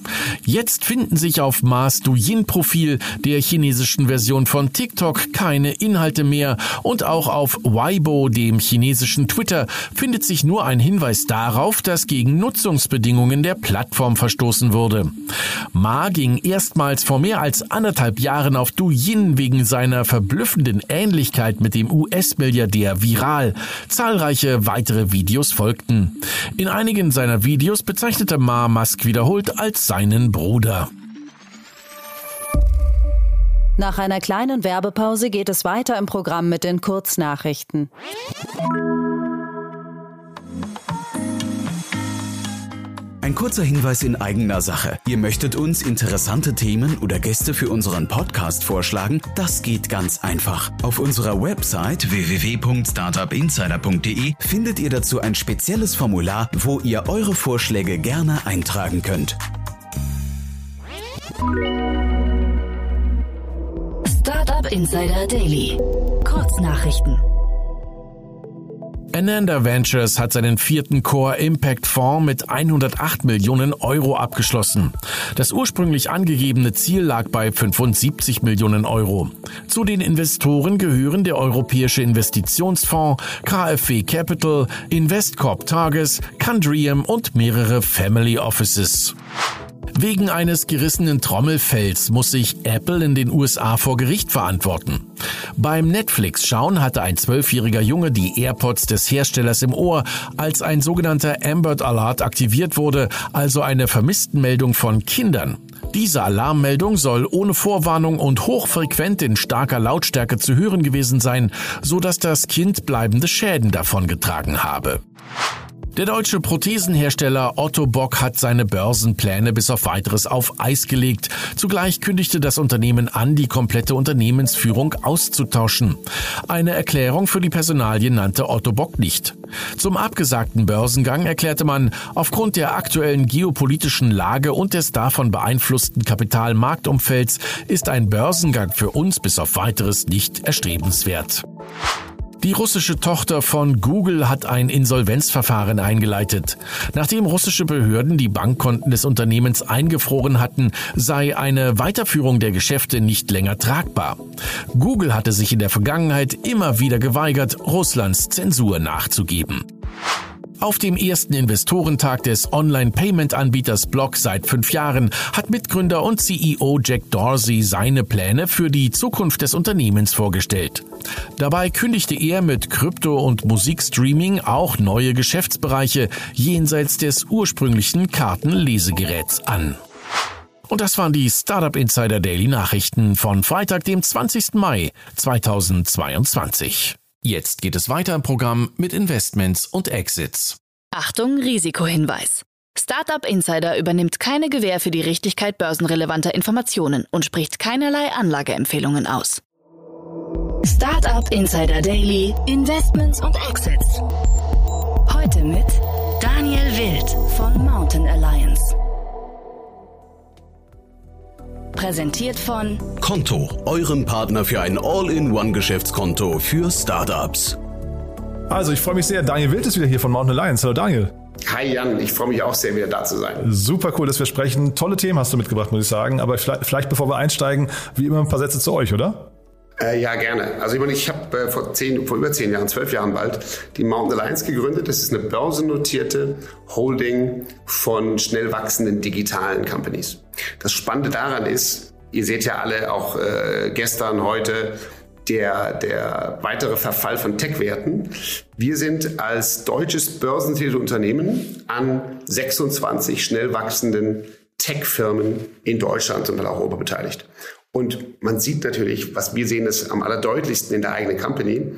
Jetzt 0.45 0.85
finden 0.85 1.17
sich 1.17 1.41
auf 1.41 1.63
Ma's 1.63 2.01
Douyin-Profil 2.01 2.99
der 3.25 3.41
chinesischen 3.41 4.07
Version 4.07 4.47
von 4.47 4.73
TikTok 4.73 5.33
keine 5.33 5.73
Inhalte 5.73 6.23
mehr 6.23 6.57
und 6.83 7.03
auch 7.03 7.29
auf 7.29 7.59
Weibo, 7.63 8.29
dem 8.29 8.59
chinesischen 8.59 9.27
Twitter, 9.27 9.67
findet 9.95 10.25
sich 10.25 10.45
nur 10.45 10.65
ein 10.65 10.79
Hinweis 10.79 11.27
darauf, 11.27 11.83
dass 11.83 12.07
gegen 12.07 12.39
Nutzungsbedingungen 12.39 13.43
der 13.43 13.55
Plattform 13.55 14.17
verstoßen 14.17 14.73
wurde. 14.73 15.11
Ma 15.73 16.11
ging 16.11 16.39
erstmals 16.39 17.03
vor 17.03 17.19
mehr 17.19 17.41
als 17.41 17.71
anderthalb 17.71 18.21
Jahren 18.21 18.57
auf 18.57 18.71
Douyin 18.71 19.37
wegen 19.39 19.65
seiner 19.65 20.05
verblüffenden 20.05 20.83
Ähnlichkeit 20.89 21.61
mit 21.61 21.75
dem 21.75 21.91
US-Milliardär 21.91 23.03
viral. 23.03 23.55
Zahlreiche 23.89 24.67
weitere 24.67 25.13
Videos 25.13 25.53
folgten. 25.53 26.21
In 26.57 26.69
einigen 26.69 27.11
seiner 27.11 27.45
Videos 27.45 27.83
bezeichnete 27.83 28.39
Ma 28.39 28.69
Musk 28.69 29.05
wiederholt 29.05 29.59
als 29.59 29.87
seinen 29.87 30.33
Bruder. 30.33 30.89
Nach 33.77 33.99
einer 33.99 34.21
kleinen 34.21 34.63
Werbepause 34.63 35.31
geht 35.31 35.49
es 35.49 35.65
weiter 35.65 35.99
im 35.99 36.07
Programm 36.07 36.49
mit 36.49 36.63
den 36.63 36.81
Kurznachrichten. 36.81 37.91
Ein 43.25 43.35
kurzer 43.35 43.63
Hinweis 43.63 44.03
in 44.03 44.17
eigener 44.17 44.61
Sache. 44.61 44.99
Ihr 45.09 45.17
möchtet 45.17 45.57
uns 45.57 45.81
interessante 45.81 46.55
Themen 46.55 46.99
oder 46.99 47.19
Gäste 47.19 47.55
für 47.55 47.71
unseren 47.71 48.07
Podcast 48.07 48.65
vorschlagen? 48.65 49.23
Das 49.35 49.63
geht 49.63 49.89
ganz 49.89 50.23
einfach. 50.23 50.71
Auf 50.83 50.99
unserer 50.99 51.41
Website 51.41 52.11
www.startupinsider.de 52.11 54.35
findet 54.39 54.79
ihr 54.79 54.91
dazu 54.91 55.23
ein 55.23 55.35
spezielles 55.35 55.95
Formular, 55.95 56.51
wo 56.53 56.81
ihr 56.81 57.09
eure 57.09 57.35
Vorschläge 57.35 57.97
gerne 57.97 58.45
eintragen 58.45 59.01
könnt. 59.01 59.39
Startup 64.21 64.71
Insider 64.71 65.27
Daily. 65.29 65.79
Kurznachrichten. 66.25 67.19
Ananda 69.15 69.63
Ventures 69.63 70.19
hat 70.19 70.33
seinen 70.33 70.59
vierten 70.59 71.05
Core 71.05 71.37
Impact 71.37 71.87
Fonds 71.87 72.27
mit 72.27 72.51
108 72.51 73.25
Millionen 73.25 73.73
Euro 73.73 74.17
abgeschlossen. 74.17 74.93
Das 75.37 75.53
ursprünglich 75.53 76.11
angegebene 76.11 76.73
Ziel 76.73 77.03
lag 77.03 77.29
bei 77.29 77.53
75 77.53 78.43
Millionen 78.43 78.85
Euro. 78.85 79.31
Zu 79.69 79.85
den 79.85 80.01
Investoren 80.01 80.79
gehören 80.79 81.23
der 81.23 81.37
Europäische 81.37 82.03
Investitionsfonds, 82.03 83.23
KfW 83.45 84.03
Capital, 84.03 84.67
Investcorp 84.91 85.65
Tages, 85.65 86.21
Candrium 86.41 87.05
und 87.05 87.37
mehrere 87.37 87.83
Family 87.83 88.39
Offices. 88.39 89.15
Wegen 89.99 90.29
eines 90.29 90.67
gerissenen 90.67 91.21
Trommelfells 91.21 92.11
muss 92.11 92.31
sich 92.31 92.65
Apple 92.65 93.05
in 93.05 93.15
den 93.15 93.31
USA 93.31 93.77
vor 93.77 93.97
Gericht 93.97 94.33
verantworten. 94.33 95.01
Beim 95.57 95.89
Netflix-Schauen 95.89 96.83
hatte 96.83 97.03
ein 97.03 97.17
zwölfjähriger 97.17 97.81
Junge 97.81 98.11
die 98.11 98.41
AirPods 98.41 98.87
des 98.87 99.11
Herstellers 99.11 99.63
im 99.63 99.73
Ohr, 99.73 100.05
als 100.37 100.63
ein 100.63 100.81
sogenannter 100.81 101.37
Amber 101.45 101.77
Alert 101.81 102.23
aktiviert 102.23 102.77
wurde, 102.77 103.09
also 103.33 103.63
eine 103.63 103.89
Vermisstenmeldung 103.89 104.75
von 104.75 105.05
Kindern. 105.05 105.59
Diese 105.95 106.23
Alarmmeldung 106.23 106.97
soll 106.97 107.27
ohne 107.31 107.55
Vorwarnung 107.55 108.19
und 108.19 108.47
hochfrequent 108.47 109.23
in 109.23 109.37
starker 109.37 109.79
Lautstärke 109.79 110.39
zu 110.39 110.57
hören 110.57 110.83
gewesen 110.83 111.21
sein, 111.21 111.53
so 111.83 112.01
dass 112.01 112.19
das 112.19 112.49
Kind 112.49 112.85
bleibende 112.85 113.29
Schäden 113.29 113.71
davongetragen 113.71 114.65
habe. 114.65 115.01
Der 115.97 116.07
deutsche 116.07 116.41
Prothesenhersteller 116.41 117.53
Otto 117.55 117.87
Bock 117.87 118.21
hat 118.21 118.37
seine 118.37 118.65
Börsenpläne 118.65 119.53
bis 119.53 119.71
auf 119.71 119.85
weiteres 119.85 120.27
auf 120.27 120.59
Eis 120.59 120.89
gelegt. 120.89 121.29
Zugleich 121.55 122.01
kündigte 122.01 122.41
das 122.41 122.59
Unternehmen 122.59 123.07
an, 123.07 123.37
die 123.37 123.47
komplette 123.47 123.95
Unternehmensführung 123.95 124.95
auszutauschen. 125.03 125.97
Eine 126.49 126.73
Erklärung 126.73 127.29
für 127.29 127.41
die 127.41 127.49
Personalien 127.49 128.17
nannte 128.17 128.49
Otto 128.49 128.73
Bock 128.73 128.99
nicht. 128.99 129.37
Zum 129.77 129.97
abgesagten 129.97 130.67
Börsengang 130.67 131.27
erklärte 131.27 131.65
man, 131.65 131.95
aufgrund 132.17 132.57
der 132.57 132.75
aktuellen 132.75 133.27
geopolitischen 133.27 134.11
Lage 134.11 134.53
und 134.53 134.75
des 134.75 134.91
davon 134.91 135.31
beeinflussten 135.31 136.05
Kapitalmarktumfelds 136.05 137.39
ist 137.69 137.89
ein 137.89 138.11
Börsengang 138.11 138.73
für 138.73 138.91
uns 138.91 139.21
bis 139.21 139.39
auf 139.39 139.55
weiteres 139.55 140.09
nicht 140.09 140.41
erstrebenswert. 140.41 141.45
Die 142.45 142.53
russische 142.53 143.01
Tochter 143.01 143.41
von 143.41 143.81
Google 143.81 144.29
hat 144.29 144.45
ein 144.45 144.69
Insolvenzverfahren 144.69 145.81
eingeleitet. 145.81 146.59
Nachdem 146.93 147.25
russische 147.25 147.65
Behörden 147.65 148.19
die 148.19 148.29
Bankkonten 148.29 148.91
des 148.91 149.07
Unternehmens 149.07 149.63
eingefroren 149.63 150.41
hatten, 150.41 150.71
sei 150.95 151.39
eine 151.39 151.79
Weiterführung 151.79 152.41
der 152.41 152.51
Geschäfte 152.51 153.01
nicht 153.01 153.31
länger 153.31 153.57
tragbar. 153.57 154.19
Google 154.79 155.15
hatte 155.15 155.33
sich 155.33 155.55
in 155.55 155.59
der 155.59 155.71
Vergangenheit 155.71 156.35
immer 156.35 156.81
wieder 156.81 156.99
geweigert, 156.99 157.57
Russlands 157.61 158.29
Zensur 158.29 158.79
nachzugeben. 158.79 159.65
Auf 160.65 160.79
dem 160.79 160.97
ersten 160.97 161.35
Investorentag 161.35 162.23
des 162.23 162.51
Online-Payment-Anbieters 162.51 163.87
Block 163.87 164.17
seit 164.17 164.47
fünf 164.47 164.73
Jahren 164.73 165.11
hat 165.35 165.51
Mitgründer 165.51 166.03
und 166.03 166.23
CEO 166.23 166.81
Jack 166.83 167.11
Dorsey 167.11 167.63
seine 167.63 168.03
Pläne 168.03 168.49
für 168.49 168.71
die 168.71 168.91
Zukunft 168.91 169.43
des 169.43 169.53
Unternehmens 169.53 170.15
vorgestellt. 170.15 170.83
Dabei 171.37 171.69
kündigte 171.69 172.15
er 172.15 172.41
mit 172.41 172.71
Krypto- 172.71 173.19
und 173.19 173.45
Musikstreaming 173.45 174.41
auch 174.41 174.79
neue 174.79 175.13
Geschäftsbereiche 175.13 176.09
jenseits 176.33 176.97
des 176.97 177.25
ursprünglichen 177.25 178.11
Kartenlesegeräts 178.11 179.47
an. 179.47 179.77
Und 180.69 180.81
das 180.81 180.97
waren 180.97 181.13
die 181.13 181.29
Startup 181.29 181.77
Insider 181.77 182.21
Daily 182.21 182.49
Nachrichten 182.49 183.17
von 183.17 183.43
Freitag, 183.43 183.85
dem 183.85 184.03
20. 184.03 184.55
Mai 184.55 184.93
2022. 185.17 186.95
Jetzt 187.27 187.63
geht 187.63 187.75
es 187.75 187.89
weiter 187.89 188.15
im 188.15 188.23
Programm 188.23 188.75
mit 188.77 188.93
Investments 188.93 189.67
und 189.67 189.89
Exits. 189.89 190.59
Achtung, 190.95 191.39
Risikohinweis. 191.39 192.43
Startup 192.79 193.25
Insider 193.25 193.79
übernimmt 193.79 194.21
keine 194.21 194.51
Gewähr 194.51 194.79
für 194.79 194.91
die 194.91 195.01
Richtigkeit 195.01 195.57
börsenrelevanter 195.57 196.35
Informationen 196.35 197.07
und 197.11 197.25
spricht 197.25 197.59
keinerlei 197.59 198.13
Anlageempfehlungen 198.13 199.07
aus. 199.07 199.41
Startup 200.67 201.27
Insider 201.33 201.81
Daily, 201.81 202.35
Investments 202.47 203.23
und 203.23 203.35
Exits. 203.49 204.01
Heute 205.15 205.45
mit 205.45 205.65
Daniel 206.21 206.77
Wild 206.77 207.09
von 207.39 207.57
Mountain 207.65 208.07
Alliance. 208.07 208.77
Präsentiert 211.77 212.39
von 212.39 212.79
Konto, 213.01 213.49
eurem 213.67 214.05
Partner 214.05 214.45
für 214.45 214.61
ein 214.61 214.79
All-in-One-Geschäftskonto 214.79 216.39
für 216.39 216.71
Startups. 216.71 217.59
Also, 218.49 218.73
ich 218.73 218.81
freue 218.81 218.95
mich 218.95 219.07
sehr. 219.07 219.23
Daniel 219.23 219.53
Wild 219.53 219.67
ist 219.67 219.77
wieder 219.77 219.87
hier 219.87 219.99
von 219.99 220.13
Mountain 220.13 220.39
Alliance. 220.39 220.63
Hallo 220.63 220.73
Daniel. 220.73 221.13
Hi 221.53 221.75
Jan, 221.75 221.99
ich 221.99 222.13
freue 222.13 222.29
mich 222.29 222.43
auch 222.43 222.55
sehr, 222.55 222.77
wieder 222.77 222.87
da 222.87 223.05
zu 223.05 223.19
sein. 223.19 223.37
Super 223.47 223.93
cool, 223.99 224.07
dass 224.07 224.19
wir 224.19 224.27
sprechen. 224.27 224.75
Tolle 224.75 224.97
Themen 224.97 225.19
hast 225.19 225.33
du 225.33 225.37
mitgebracht, 225.37 225.73
muss 225.73 225.83
ich 225.83 225.89
sagen. 225.89 226.21
Aber 226.21 226.39
vielleicht, 226.39 226.65
vielleicht 226.65 226.89
bevor 226.89 227.09
wir 227.09 227.17
einsteigen, 227.17 227.69
wie 227.97 228.07
immer 228.07 228.21
ein 228.21 228.29
paar 228.29 228.39
Sätze 228.39 228.61
zu 228.61 228.73
euch, 228.73 228.95
oder? 228.95 229.33
Äh, 229.81 230.01
ja, 230.01 230.15
gerne. 230.15 230.63
Also 230.63 230.77
ich 230.77 230.81
meine, 230.81 230.93
ich 230.93 231.09
habe 231.09 231.37
äh, 231.37 231.51
vor, 231.51 231.73
zehn, 231.75 232.07
vor 232.07 232.17
über 232.17 232.31
zehn 232.31 232.53
Jahren, 232.53 232.69
zwölf 232.69 232.93
Jahren 232.93 233.13
bald, 233.13 233.41
die 233.77 233.85
Mountain 233.85 234.21
Alliance 234.21 234.45
gegründet. 234.45 234.87
Das 234.87 234.99
ist 234.99 235.13
eine 235.13 235.23
börsennotierte 235.25 236.37
Holding 236.69 237.47
von 237.67 238.19
schnell 238.19 238.53
wachsenden 238.53 239.01
digitalen 239.01 239.65
Companies. 239.65 240.19
Das 240.61 240.73
Spannende 240.73 241.11
daran 241.11 241.47
ist, 241.47 241.93
ihr 242.13 242.25
seht 242.25 242.45
ja 242.45 242.59
alle 242.59 242.93
auch 242.93 243.19
äh, 243.19 243.73
gestern, 243.75 244.23
heute, 244.23 244.79
der, 245.29 245.75
der 245.75 246.39
weitere 246.43 246.77
Verfall 246.77 247.17
von 247.17 247.39
Tech-Werten. 247.39 248.11
Wir 248.57 248.77
sind 248.77 249.21
als 249.21 249.65
deutsches 249.65 250.21
börsennotiertes 250.21 250.79
Unternehmen 250.79 251.65
an 251.67 252.21
26 252.27 253.25
schnell 253.25 253.53
wachsenden 253.53 254.25
Tech-Firmen 254.59 255.41
in 255.65 255.79
Deutschland 255.79 256.31
und 256.31 256.41
auch 256.45 256.59
Europa 256.59 256.77
beteiligt. 256.77 257.27
Und 257.75 258.23
man 258.23 258.39
sieht 258.39 258.63
natürlich, 258.63 259.17
was 259.17 259.35
wir 259.35 259.49
sehen, 259.49 259.67
ist 259.67 259.91
am 259.91 260.05
allerdeutlichsten 260.05 260.77
in 260.77 260.83
der 260.83 260.93
eigenen 260.93 261.19
Company, 261.19 261.73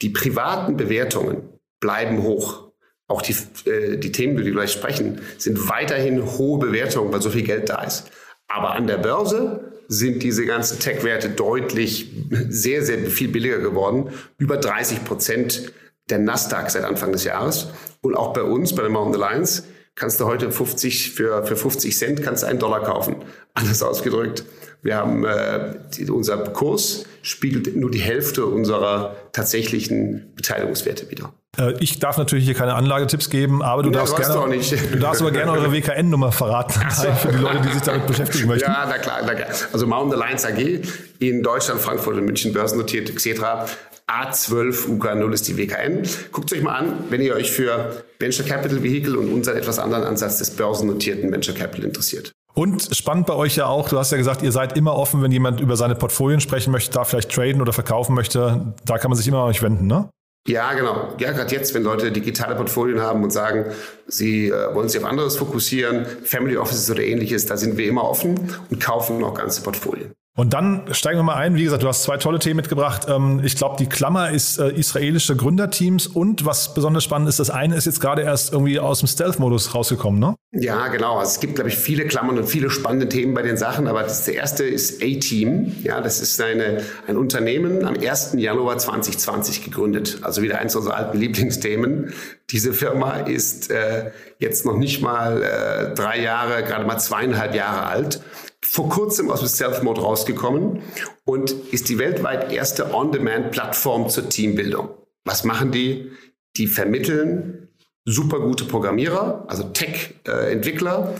die 0.00 0.10
privaten 0.10 0.76
Bewertungen 0.76 1.42
bleiben 1.80 2.22
hoch. 2.22 2.70
auch 3.08 3.22
die, 3.22 3.34
äh, 3.68 3.96
die 3.96 4.12
Themen, 4.12 4.34
über 4.34 4.42
die 4.42 4.50
wir 4.50 4.52
gleich 4.52 4.70
sprechen, 4.70 5.20
sind 5.36 5.68
weiterhin 5.68 6.24
hohe 6.38 6.60
Bewertungen, 6.60 7.12
weil 7.12 7.20
so 7.20 7.30
viel 7.30 7.42
Geld 7.42 7.68
da 7.68 7.82
ist. 7.82 8.08
Aber 8.46 8.74
an 8.76 8.86
der 8.86 8.98
Börse 8.98 9.72
sind 9.88 10.22
diese 10.22 10.46
ganzen 10.46 10.78
Tech-Werte 10.78 11.30
deutlich 11.30 12.12
sehr, 12.48 12.84
sehr 12.84 12.98
viel 13.06 13.26
billiger 13.26 13.58
geworden. 13.58 14.10
Über 14.38 14.56
30 14.58 15.04
Prozent 15.04 15.72
der 16.08 16.20
Nasdaq 16.20 16.70
seit 16.70 16.84
Anfang 16.84 17.10
des 17.10 17.24
Jahres. 17.24 17.70
Und 18.00 18.14
auch 18.14 18.32
bei 18.32 18.44
uns, 18.44 18.76
bei 18.76 18.82
der 18.82 18.92
Mountain 18.92 19.20
Alliance, 19.20 19.64
kannst 20.00 20.18
du 20.18 20.24
heute 20.24 20.50
50 20.50 21.12
für, 21.12 21.44
für 21.44 21.56
50 21.56 21.96
Cent 21.96 22.22
kannst 22.22 22.42
du 22.42 22.46
einen 22.46 22.58
Dollar 22.58 22.80
kaufen. 22.80 23.16
Anders 23.52 23.82
ausgedrückt. 23.82 24.44
Wir 24.82 24.96
haben 24.96 25.26
äh, 25.26 25.74
die, 25.94 26.10
unser 26.10 26.38
Kurs 26.38 27.04
spiegelt 27.20 27.76
nur 27.76 27.90
die 27.90 28.00
Hälfte 28.00 28.46
unserer 28.46 29.14
tatsächlichen 29.32 30.32
Beteiligungswerte 30.34 31.10
wieder. 31.10 31.34
Äh, 31.58 31.74
ich 31.80 31.98
darf 31.98 32.16
natürlich 32.16 32.46
hier 32.46 32.54
keine 32.54 32.76
Anlagetipps 32.76 33.28
geben, 33.28 33.62
aber 33.62 33.82
du, 33.82 33.90
ja, 33.90 33.98
darfst, 33.98 34.16
gerne, 34.16 34.58
du 34.90 34.98
darfst 34.98 35.20
aber 35.20 35.32
gerne 35.32 35.52
eure 35.52 35.70
WKN-Nummer 35.72 36.32
verraten 36.32 36.80
so. 36.90 37.12
für 37.12 37.32
die 37.32 37.38
Leute, 37.38 37.60
die 37.60 37.72
sich 37.74 37.82
damit 37.82 38.06
beschäftigen 38.06 38.48
möchten. 38.48 38.70
Ja, 38.70 38.86
na 38.88 38.96
klar, 38.96 39.18
na 39.26 39.34
klar. 39.34 39.48
Also 39.70 39.86
Mountain 39.86 40.18
Alliance 40.18 40.48
AG 40.48 40.80
in 41.18 41.42
Deutschland, 41.42 41.78
Frankfurt 41.78 42.16
und 42.16 42.24
München 42.24 42.54
börsennotiert, 42.54 43.10
etc. 43.10 43.70
A12 44.10 44.98
UK0 44.98 45.32
ist 45.32 45.46
die 45.48 45.56
WKN. 45.56 46.02
Guckt 46.32 46.52
euch 46.52 46.62
mal 46.62 46.74
an, 46.74 47.04
wenn 47.10 47.20
ihr 47.20 47.34
euch 47.34 47.52
für 47.52 48.02
Venture 48.18 48.44
Capital 48.44 48.82
Vehicle 48.82 49.16
und 49.16 49.32
unseren 49.32 49.56
etwas 49.56 49.78
anderen 49.78 50.04
Ansatz 50.04 50.38
des 50.38 50.50
börsennotierten 50.50 51.30
Venture 51.30 51.54
Capital 51.54 51.84
interessiert. 51.84 52.32
Und 52.54 52.88
spannend 52.92 53.26
bei 53.26 53.34
euch 53.34 53.56
ja 53.56 53.66
auch, 53.66 53.88
du 53.88 53.98
hast 53.98 54.10
ja 54.10 54.18
gesagt, 54.18 54.42
ihr 54.42 54.50
seid 54.50 54.76
immer 54.76 54.96
offen, 54.96 55.22
wenn 55.22 55.30
jemand 55.30 55.60
über 55.60 55.76
seine 55.76 55.94
Portfolien 55.94 56.40
sprechen 56.40 56.72
möchte, 56.72 56.92
da 56.92 57.04
vielleicht 57.04 57.30
traden 57.30 57.62
oder 57.62 57.72
verkaufen 57.72 58.14
möchte, 58.14 58.74
da 58.84 58.98
kann 58.98 59.10
man 59.10 59.16
sich 59.16 59.28
immer 59.28 59.38
an 59.38 59.48
euch 59.48 59.62
wenden, 59.62 59.86
ne? 59.86 60.10
Ja, 60.48 60.72
genau. 60.72 61.14
Ja, 61.18 61.32
gerade 61.32 61.54
jetzt, 61.54 61.74
wenn 61.74 61.82
Leute 61.82 62.10
digitale 62.10 62.56
Portfolien 62.56 63.00
haben 63.00 63.22
und 63.22 63.30
sagen, 63.30 63.66
sie 64.06 64.48
äh, 64.48 64.74
wollen 64.74 64.88
sich 64.88 65.00
auf 65.00 65.08
anderes 65.08 65.36
fokussieren, 65.36 66.06
Family 66.24 66.56
Offices 66.56 66.90
oder 66.90 67.02
ähnliches, 67.02 67.46
da 67.46 67.56
sind 67.56 67.76
wir 67.76 67.86
immer 67.86 68.04
offen 68.04 68.50
und 68.70 68.80
kaufen 68.80 69.22
auch 69.22 69.34
ganze 69.34 69.62
Portfolien. 69.62 70.12
Und 70.40 70.54
dann 70.54 70.84
steigen 70.92 71.18
wir 71.18 71.22
mal 71.22 71.34
ein. 71.34 71.54
Wie 71.56 71.64
gesagt, 71.64 71.82
du 71.82 71.86
hast 71.86 72.02
zwei 72.02 72.16
tolle 72.16 72.38
Themen 72.38 72.56
mitgebracht. 72.56 73.04
Ähm, 73.10 73.42
ich 73.44 73.56
glaube, 73.56 73.76
die 73.78 73.84
Klammer 73.84 74.30
ist 74.30 74.58
äh, 74.58 74.70
israelische 74.70 75.36
Gründerteams 75.36 76.06
und 76.06 76.46
was 76.46 76.72
besonders 76.72 77.04
spannend 77.04 77.28
ist, 77.28 77.40
das 77.40 77.50
eine 77.50 77.76
ist 77.76 77.84
jetzt 77.84 78.00
gerade 78.00 78.22
erst 78.22 78.54
irgendwie 78.54 78.80
aus 78.80 79.00
dem 79.00 79.08
Stealth-Modus 79.08 79.74
rausgekommen, 79.74 80.18
ne? 80.18 80.36
Ja, 80.52 80.88
genau. 80.88 81.18
Also 81.18 81.32
es 81.32 81.40
gibt, 81.40 81.56
glaube 81.56 81.68
ich, 81.68 81.76
viele 81.76 82.06
Klammern 82.06 82.38
und 82.38 82.46
viele 82.46 82.70
spannende 82.70 83.06
Themen 83.06 83.34
bei 83.34 83.42
den 83.42 83.58
Sachen. 83.58 83.86
Aber 83.86 84.02
das 84.02 84.26
erste 84.28 84.64
ist 84.64 85.02
A-Team. 85.02 85.76
Ja, 85.82 86.00
das 86.00 86.22
ist 86.22 86.40
eine, 86.40 86.84
ein 87.06 87.18
Unternehmen 87.18 87.84
am 87.84 87.96
1. 87.96 88.32
Januar 88.38 88.78
2020 88.78 89.62
gegründet. 89.62 90.20
Also 90.22 90.40
wieder 90.40 90.58
eins 90.58 90.74
unserer 90.74 90.96
alten 90.96 91.18
Lieblingsthemen. 91.18 92.14
Diese 92.48 92.72
Firma 92.72 93.18
ist 93.18 93.70
äh, 93.70 94.10
jetzt 94.38 94.64
noch 94.64 94.78
nicht 94.78 95.02
mal 95.02 95.42
äh, 95.42 95.94
drei 95.94 96.18
Jahre, 96.22 96.62
gerade 96.62 96.86
mal 96.86 96.98
zweieinhalb 96.98 97.54
Jahre 97.54 97.84
alt 97.84 98.22
vor 98.72 98.88
kurzem 98.88 99.32
aus 99.32 99.40
dem 99.40 99.48
Stealth 99.48 99.82
Mode 99.82 100.00
rausgekommen 100.00 100.80
und 101.24 101.50
ist 101.50 101.88
die 101.88 101.98
weltweit 101.98 102.52
erste 102.52 102.94
On-Demand-Plattform 102.94 104.08
zur 104.08 104.28
Teambildung. 104.28 104.90
Was 105.24 105.42
machen 105.42 105.72
die? 105.72 106.12
Die 106.56 106.68
vermitteln 106.68 107.68
super 108.04 108.38
gute 108.38 108.64
Programmierer, 108.64 109.44
also 109.48 109.64
Tech-Entwickler, 109.64 111.16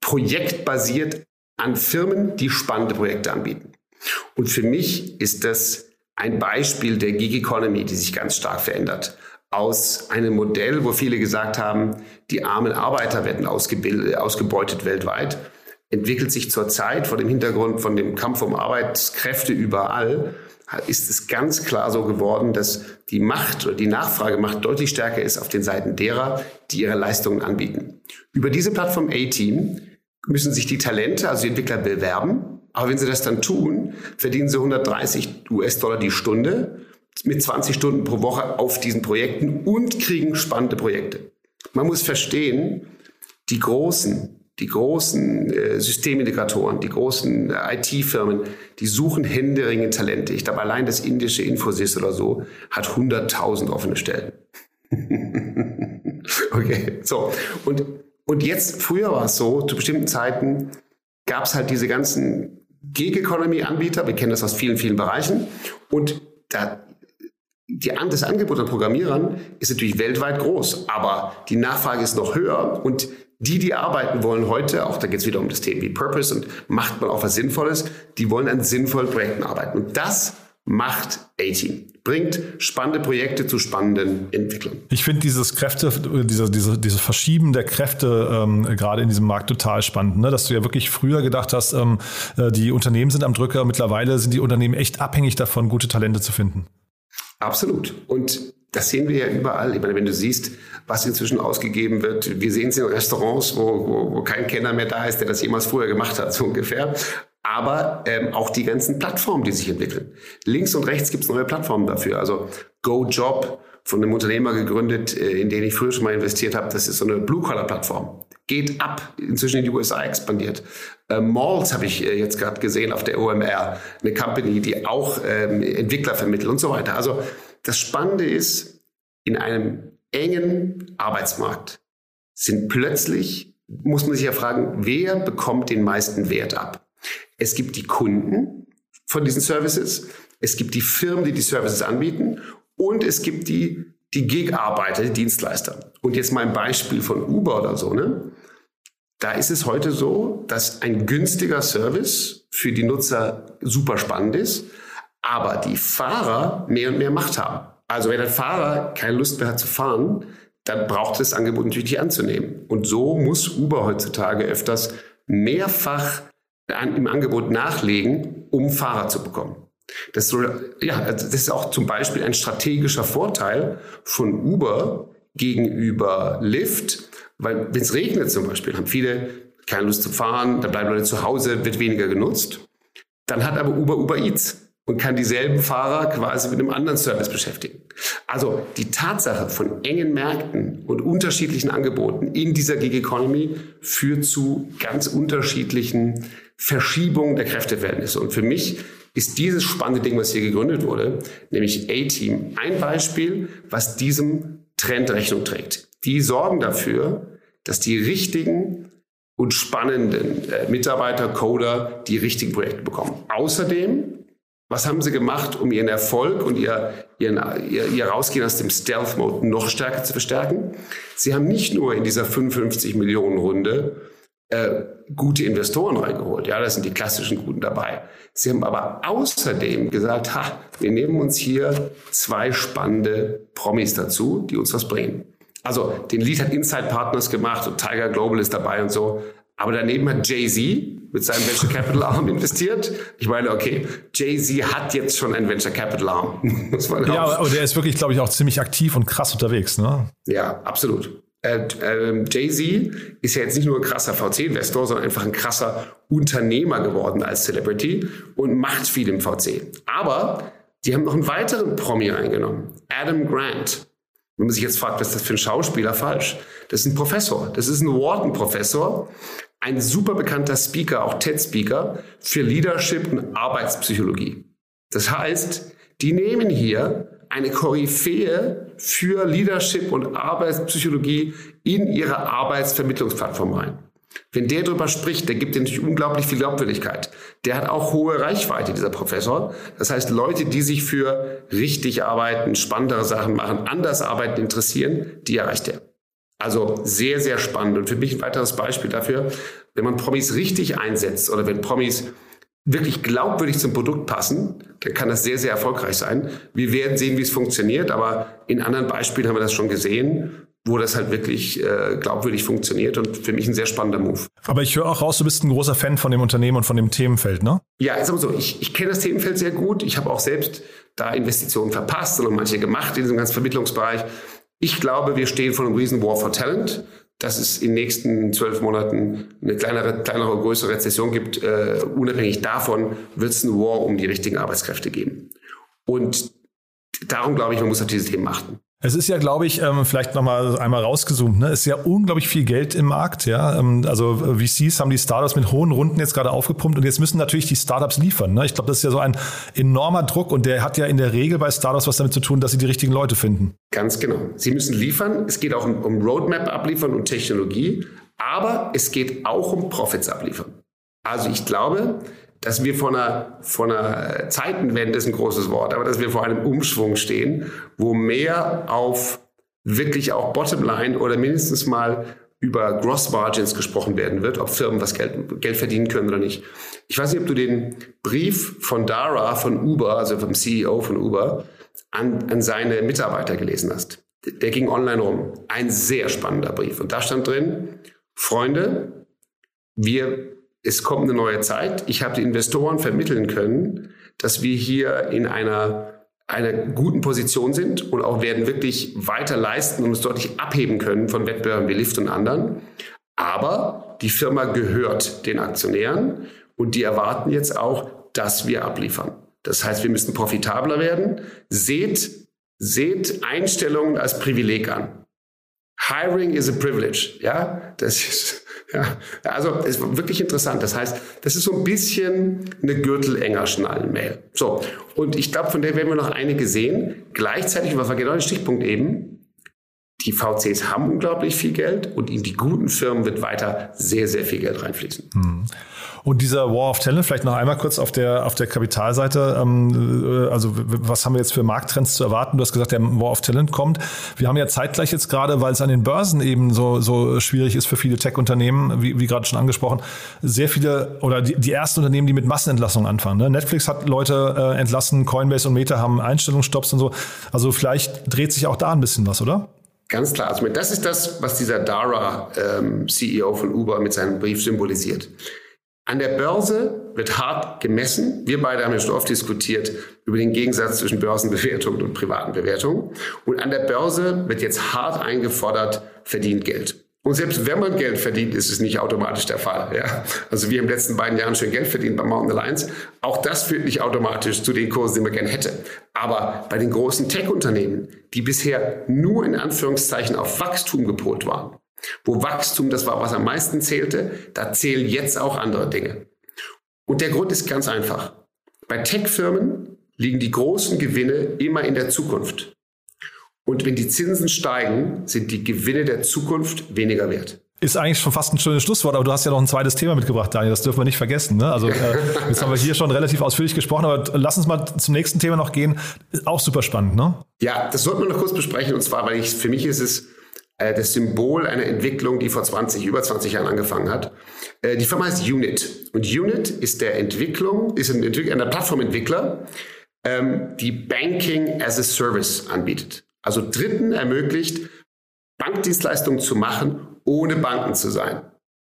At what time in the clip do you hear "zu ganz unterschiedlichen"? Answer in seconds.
194.24-196.26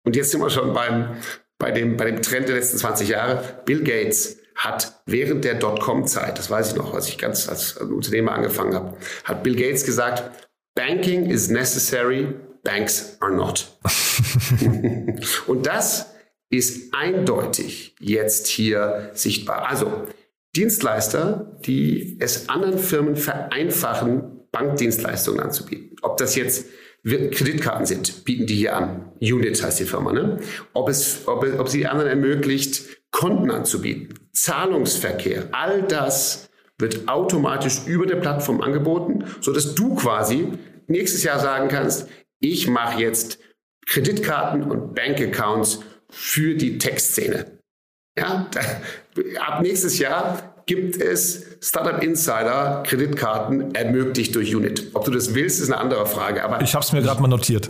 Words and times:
Und 0.04 0.16
jetzt 0.16 0.30
sind 0.30 0.40
wir 0.40 0.50
schon 0.50 0.72
beim, 0.72 1.16
bei, 1.58 1.70
dem, 1.70 1.96
bei 1.96 2.06
dem 2.06 2.22
Trend 2.22 2.48
der 2.48 2.56
letzten 2.56 2.78
20 2.78 3.08
Jahre. 3.08 3.62
Bill 3.64 3.82
Gates 3.82 4.38
hat 4.54 5.02
während 5.06 5.44
der 5.44 5.54
Dotcom-Zeit, 5.54 6.38
das 6.38 6.50
weiß 6.50 6.72
ich 6.72 6.76
noch, 6.76 6.94
als 6.94 7.08
ich 7.08 7.18
ganz 7.18 7.48
als 7.48 7.76
Unternehmer 7.76 8.32
angefangen 8.32 8.74
habe, 8.74 8.96
hat 9.24 9.42
Bill 9.42 9.56
Gates 9.56 9.84
gesagt, 9.84 10.30
Banking 10.74 11.26
is 11.26 11.50
necessary, 11.50 12.34
banks 12.62 13.16
are 13.20 13.32
not. 13.32 13.78
Und 15.46 15.66
das 15.66 16.14
ist 16.48 16.94
eindeutig 16.94 17.96
jetzt 17.98 18.46
hier 18.46 19.10
sichtbar. 19.14 19.68
Also 19.68 20.06
Dienstleister, 20.54 21.56
die 21.64 22.18
es 22.20 22.48
anderen 22.48 22.78
Firmen 22.78 23.16
vereinfachen, 23.16 24.31
Bankdienstleistungen 24.52 25.40
anzubieten. 25.40 25.96
Ob 26.02 26.16
das 26.18 26.36
jetzt 26.36 26.66
Kreditkarten 27.04 27.84
sind, 27.84 28.24
bieten 28.24 28.46
die 28.46 28.54
hier 28.54 28.76
an. 28.76 29.12
Unit 29.20 29.60
heißt 29.62 29.80
die 29.80 29.84
Firma. 29.84 30.12
Ne? 30.12 30.38
Ob, 30.72 30.88
es, 30.88 31.22
ob, 31.26 31.44
ob 31.58 31.68
sie 31.68 31.86
anderen 31.86 32.10
ermöglicht, 32.10 32.84
Konten 33.10 33.50
anzubieten, 33.50 34.14
Zahlungsverkehr, 34.32 35.48
all 35.52 35.82
das 35.82 36.48
wird 36.78 37.08
automatisch 37.08 37.86
über 37.86 38.06
der 38.06 38.16
Plattform 38.16 38.60
angeboten, 38.60 39.24
so 39.40 39.52
dass 39.52 39.74
du 39.74 39.94
quasi 39.94 40.48
nächstes 40.86 41.22
Jahr 41.22 41.38
sagen 41.38 41.68
kannst, 41.68 42.08
ich 42.40 42.68
mache 42.68 43.00
jetzt 43.00 43.38
Kreditkarten 43.86 44.62
und 44.62 44.94
Bankaccounts 44.94 45.80
für 46.08 46.54
die 46.54 46.78
Tech-Szene. 46.78 47.58
Ja, 48.18 48.50
ab 49.40 49.62
nächstes 49.62 49.98
Jahr 49.98 50.62
gibt 50.66 50.96
es 51.00 51.51
Startup 51.64 52.02
Insider 52.02 52.82
Kreditkarten 52.84 53.72
ermöglicht 53.72 54.34
durch 54.34 54.54
Unit. 54.54 54.90
Ob 54.94 55.04
du 55.04 55.12
das 55.12 55.32
willst, 55.32 55.60
ist 55.60 55.70
eine 55.70 55.80
andere 55.80 56.06
Frage. 56.06 56.42
Aber 56.42 56.60
ich 56.60 56.74
habe 56.74 56.84
es 56.84 56.92
mir 56.92 57.02
gerade 57.02 57.22
mal 57.22 57.28
notiert. 57.28 57.68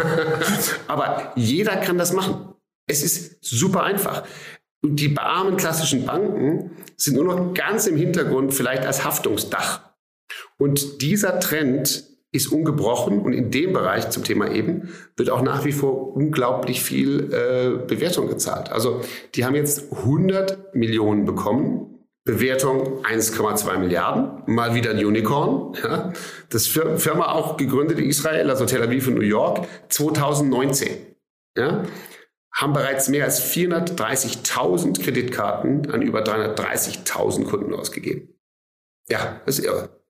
aber 0.86 1.32
jeder 1.34 1.78
kann 1.78 1.96
das 1.96 2.12
machen. 2.12 2.52
Es 2.86 3.02
ist 3.02 3.42
super 3.42 3.84
einfach. 3.84 4.24
Und 4.82 4.96
die 4.96 5.16
armen 5.16 5.56
klassischen 5.56 6.04
Banken 6.04 6.72
sind 6.98 7.16
nur 7.16 7.24
noch 7.24 7.54
ganz 7.54 7.86
im 7.86 7.96
Hintergrund, 7.96 8.52
vielleicht 8.52 8.84
als 8.84 9.02
Haftungsdach. 9.06 9.80
Und 10.58 11.00
dieser 11.00 11.40
Trend 11.40 12.04
ist 12.32 12.48
ungebrochen 12.48 13.20
und 13.20 13.32
in 13.32 13.50
dem 13.50 13.72
Bereich 13.72 14.10
zum 14.10 14.24
Thema 14.24 14.50
eben 14.50 14.90
wird 15.16 15.30
auch 15.30 15.40
nach 15.40 15.64
wie 15.64 15.72
vor 15.72 16.14
unglaublich 16.14 16.82
viel 16.82 17.32
äh, 17.32 17.86
Bewertung 17.86 18.28
gezahlt. 18.28 18.70
Also 18.70 19.00
die 19.34 19.46
haben 19.46 19.54
jetzt 19.54 19.90
100 19.90 20.74
Millionen 20.74 21.24
bekommen 21.24 21.95
Bewertung 22.26 23.04
1,2 23.04 23.78
Milliarden, 23.78 24.42
mal 24.52 24.74
wieder 24.74 24.90
ein 24.90 24.98
Unicorn. 24.98 25.74
Ja. 25.80 26.12
Das 26.50 26.66
Firma 26.66 27.32
auch 27.32 27.56
gegründet 27.56 28.00
in 28.00 28.06
Israel, 28.06 28.50
also 28.50 28.66
Tel 28.66 28.82
Aviv 28.82 29.06
und 29.06 29.14
New 29.14 29.20
York, 29.20 29.68
2019. 29.88 30.88
Ja. 31.56 31.84
Haben 32.52 32.72
bereits 32.72 33.08
mehr 33.08 33.24
als 33.24 33.40
430.000 33.54 35.02
Kreditkarten 35.02 35.88
an 35.90 36.02
über 36.02 36.24
330.000 36.24 37.44
Kunden 37.44 37.72
ausgegeben. 37.72 38.34
Ja, 39.08 39.40
das 39.46 39.60
ist 39.60 39.64
irre. 39.64 40.02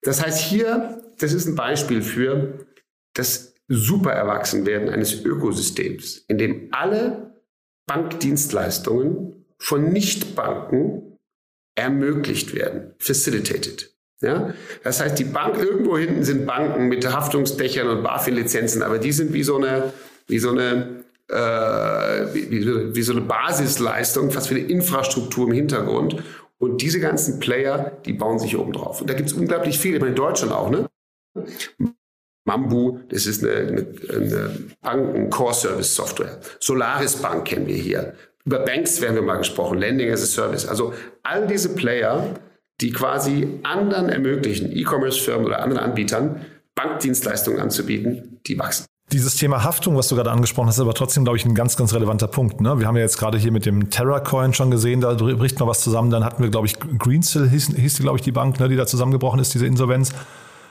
Das 0.00 0.24
heißt 0.24 0.40
hier, 0.40 1.02
das 1.18 1.34
ist 1.34 1.46
ein 1.46 1.54
Beispiel 1.54 2.00
für 2.00 2.66
das 3.12 3.54
super 3.66 4.12
Erwachsenwerden 4.12 4.88
eines 4.88 5.22
Ökosystems, 5.22 6.24
in 6.28 6.38
dem 6.38 6.68
alle 6.70 7.42
Bankdienstleistungen 7.86 9.44
von 9.58 9.92
Nichtbanken 9.92 11.07
ermöglicht 11.78 12.54
werden, 12.54 12.92
facilitated. 12.98 13.90
Ja? 14.20 14.52
Das 14.82 15.00
heißt, 15.00 15.18
die 15.18 15.24
Bank, 15.24 15.56
irgendwo 15.56 15.96
hinten 15.96 16.24
sind 16.24 16.46
Banken 16.46 16.88
mit 16.88 17.10
Haftungsdächern 17.10 17.88
und 17.88 18.02
BaFin-Lizenzen, 18.02 18.82
aber 18.82 18.98
die 18.98 19.12
sind 19.12 19.32
wie 19.32 19.44
so 19.44 19.56
eine, 19.56 19.92
wie 20.26 20.38
so 20.38 20.50
eine, 20.50 21.04
äh, 21.28 22.34
wie, 22.34 22.94
wie 22.94 23.02
so 23.02 23.12
eine 23.12 23.20
Basisleistung, 23.22 24.30
fast 24.30 24.50
wie 24.50 24.56
eine 24.56 24.68
Infrastruktur 24.68 25.46
im 25.46 25.52
Hintergrund. 25.52 26.22
Und 26.58 26.82
diese 26.82 26.98
ganzen 26.98 27.38
Player, 27.38 27.96
die 28.04 28.12
bauen 28.12 28.40
sich 28.40 28.56
oben 28.56 28.72
drauf. 28.72 29.00
Und 29.00 29.08
da 29.08 29.14
gibt 29.14 29.28
es 29.28 29.34
unglaublich 29.34 29.78
viele, 29.78 30.04
in 30.04 30.16
Deutschland 30.16 30.52
auch, 30.52 30.70
ne? 30.70 30.88
Mambu, 32.44 32.98
das 33.10 33.26
ist 33.26 33.44
eine, 33.44 33.52
eine, 33.52 33.86
eine 34.08 34.58
Banken-Core-Service-Software. 34.80 36.40
Solaris 36.58 37.16
Bank 37.16 37.44
kennen 37.44 37.66
wir 37.66 37.76
hier. 37.76 38.14
Über 38.48 38.60
Banks 38.60 39.02
werden 39.02 39.14
wir 39.14 39.20
mal 39.20 39.36
gesprochen, 39.36 39.76
Lending 39.76 40.10
as 40.10 40.22
a 40.22 40.26
Service. 40.26 40.66
Also 40.66 40.94
all 41.22 41.46
diese 41.46 41.74
Player, 41.74 42.34
die 42.80 42.92
quasi 42.92 43.60
anderen 43.62 44.08
ermöglichen, 44.08 44.74
E-Commerce-Firmen 44.74 45.44
oder 45.44 45.62
anderen 45.62 45.82
Anbietern, 45.82 46.46
Bankdienstleistungen 46.74 47.60
anzubieten, 47.60 48.40
die 48.46 48.58
wachsen. 48.58 48.86
Dieses 49.12 49.36
Thema 49.36 49.64
Haftung, 49.64 49.98
was 49.98 50.08
du 50.08 50.16
gerade 50.16 50.30
angesprochen 50.30 50.68
hast, 50.68 50.76
ist 50.76 50.80
aber 50.80 50.94
trotzdem, 50.94 51.24
glaube 51.24 51.36
ich, 51.36 51.44
ein 51.44 51.54
ganz, 51.54 51.76
ganz 51.76 51.92
relevanter 51.92 52.26
Punkt. 52.26 52.62
Ne? 52.62 52.78
Wir 52.78 52.86
haben 52.86 52.96
ja 52.96 53.02
jetzt 53.02 53.18
gerade 53.18 53.36
hier 53.36 53.52
mit 53.52 53.66
dem 53.66 53.90
Terra-Coin 53.90 54.54
schon 54.54 54.70
gesehen, 54.70 55.02
da 55.02 55.12
bricht 55.12 55.60
mal 55.60 55.66
was 55.66 55.82
zusammen. 55.82 56.08
Dann 56.08 56.24
hatten 56.24 56.42
wir, 56.42 56.48
glaube 56.48 56.68
ich, 56.68 56.78
Greensill 56.78 57.50
hieß, 57.50 57.74
hieß 57.76 57.96
die, 57.96 58.02
glaube 58.02 58.16
ich, 58.16 58.22
die 58.22 58.32
Bank, 58.32 58.60
ne, 58.60 58.70
die 58.70 58.76
da 58.76 58.86
zusammengebrochen 58.86 59.40
ist, 59.40 59.52
diese 59.52 59.66
Insolvenz. 59.66 60.14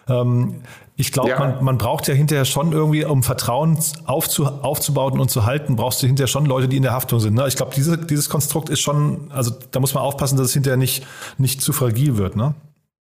Ähm, 0.10 0.62
ich 1.00 1.12
glaube, 1.12 1.30
ja. 1.30 1.40
man, 1.40 1.64
man 1.64 1.78
braucht 1.78 2.08
ja 2.08 2.16
hinterher 2.16 2.44
schon 2.44 2.72
irgendwie, 2.72 3.06
um 3.06 3.22
Vertrauen 3.22 3.78
aufzu, 4.06 4.46
aufzubauen 4.46 5.20
und 5.20 5.30
zu 5.30 5.46
halten, 5.46 5.76
brauchst 5.76 6.02
du 6.02 6.08
hinterher 6.08 6.28
schon 6.28 6.48
Leute, 6.48 6.68
die 6.68 6.78
in 6.78 6.84
der 6.84 6.94
Haftung 6.94 7.20
sind. 7.20 7.36
Ne? 7.36 7.48
Ich 7.48 7.56
glaube, 7.56 7.72
diese, 7.76 8.00
dieses 8.00 8.30
Konstrukt 8.30 8.70
ist 8.70 8.80
schon, 8.80 9.30
also 9.32 9.52
da 9.72 9.80
muss 9.80 9.94
man 9.94 10.04
aufpassen, 10.04 10.38
dass 10.38 10.48
es 10.48 10.54
hinterher 10.54 10.78
nicht, 10.78 11.06
nicht 11.38 11.62
zu 11.62 11.72
fragil 11.72 12.18
wird. 12.18 12.36
Ne? 12.36 12.56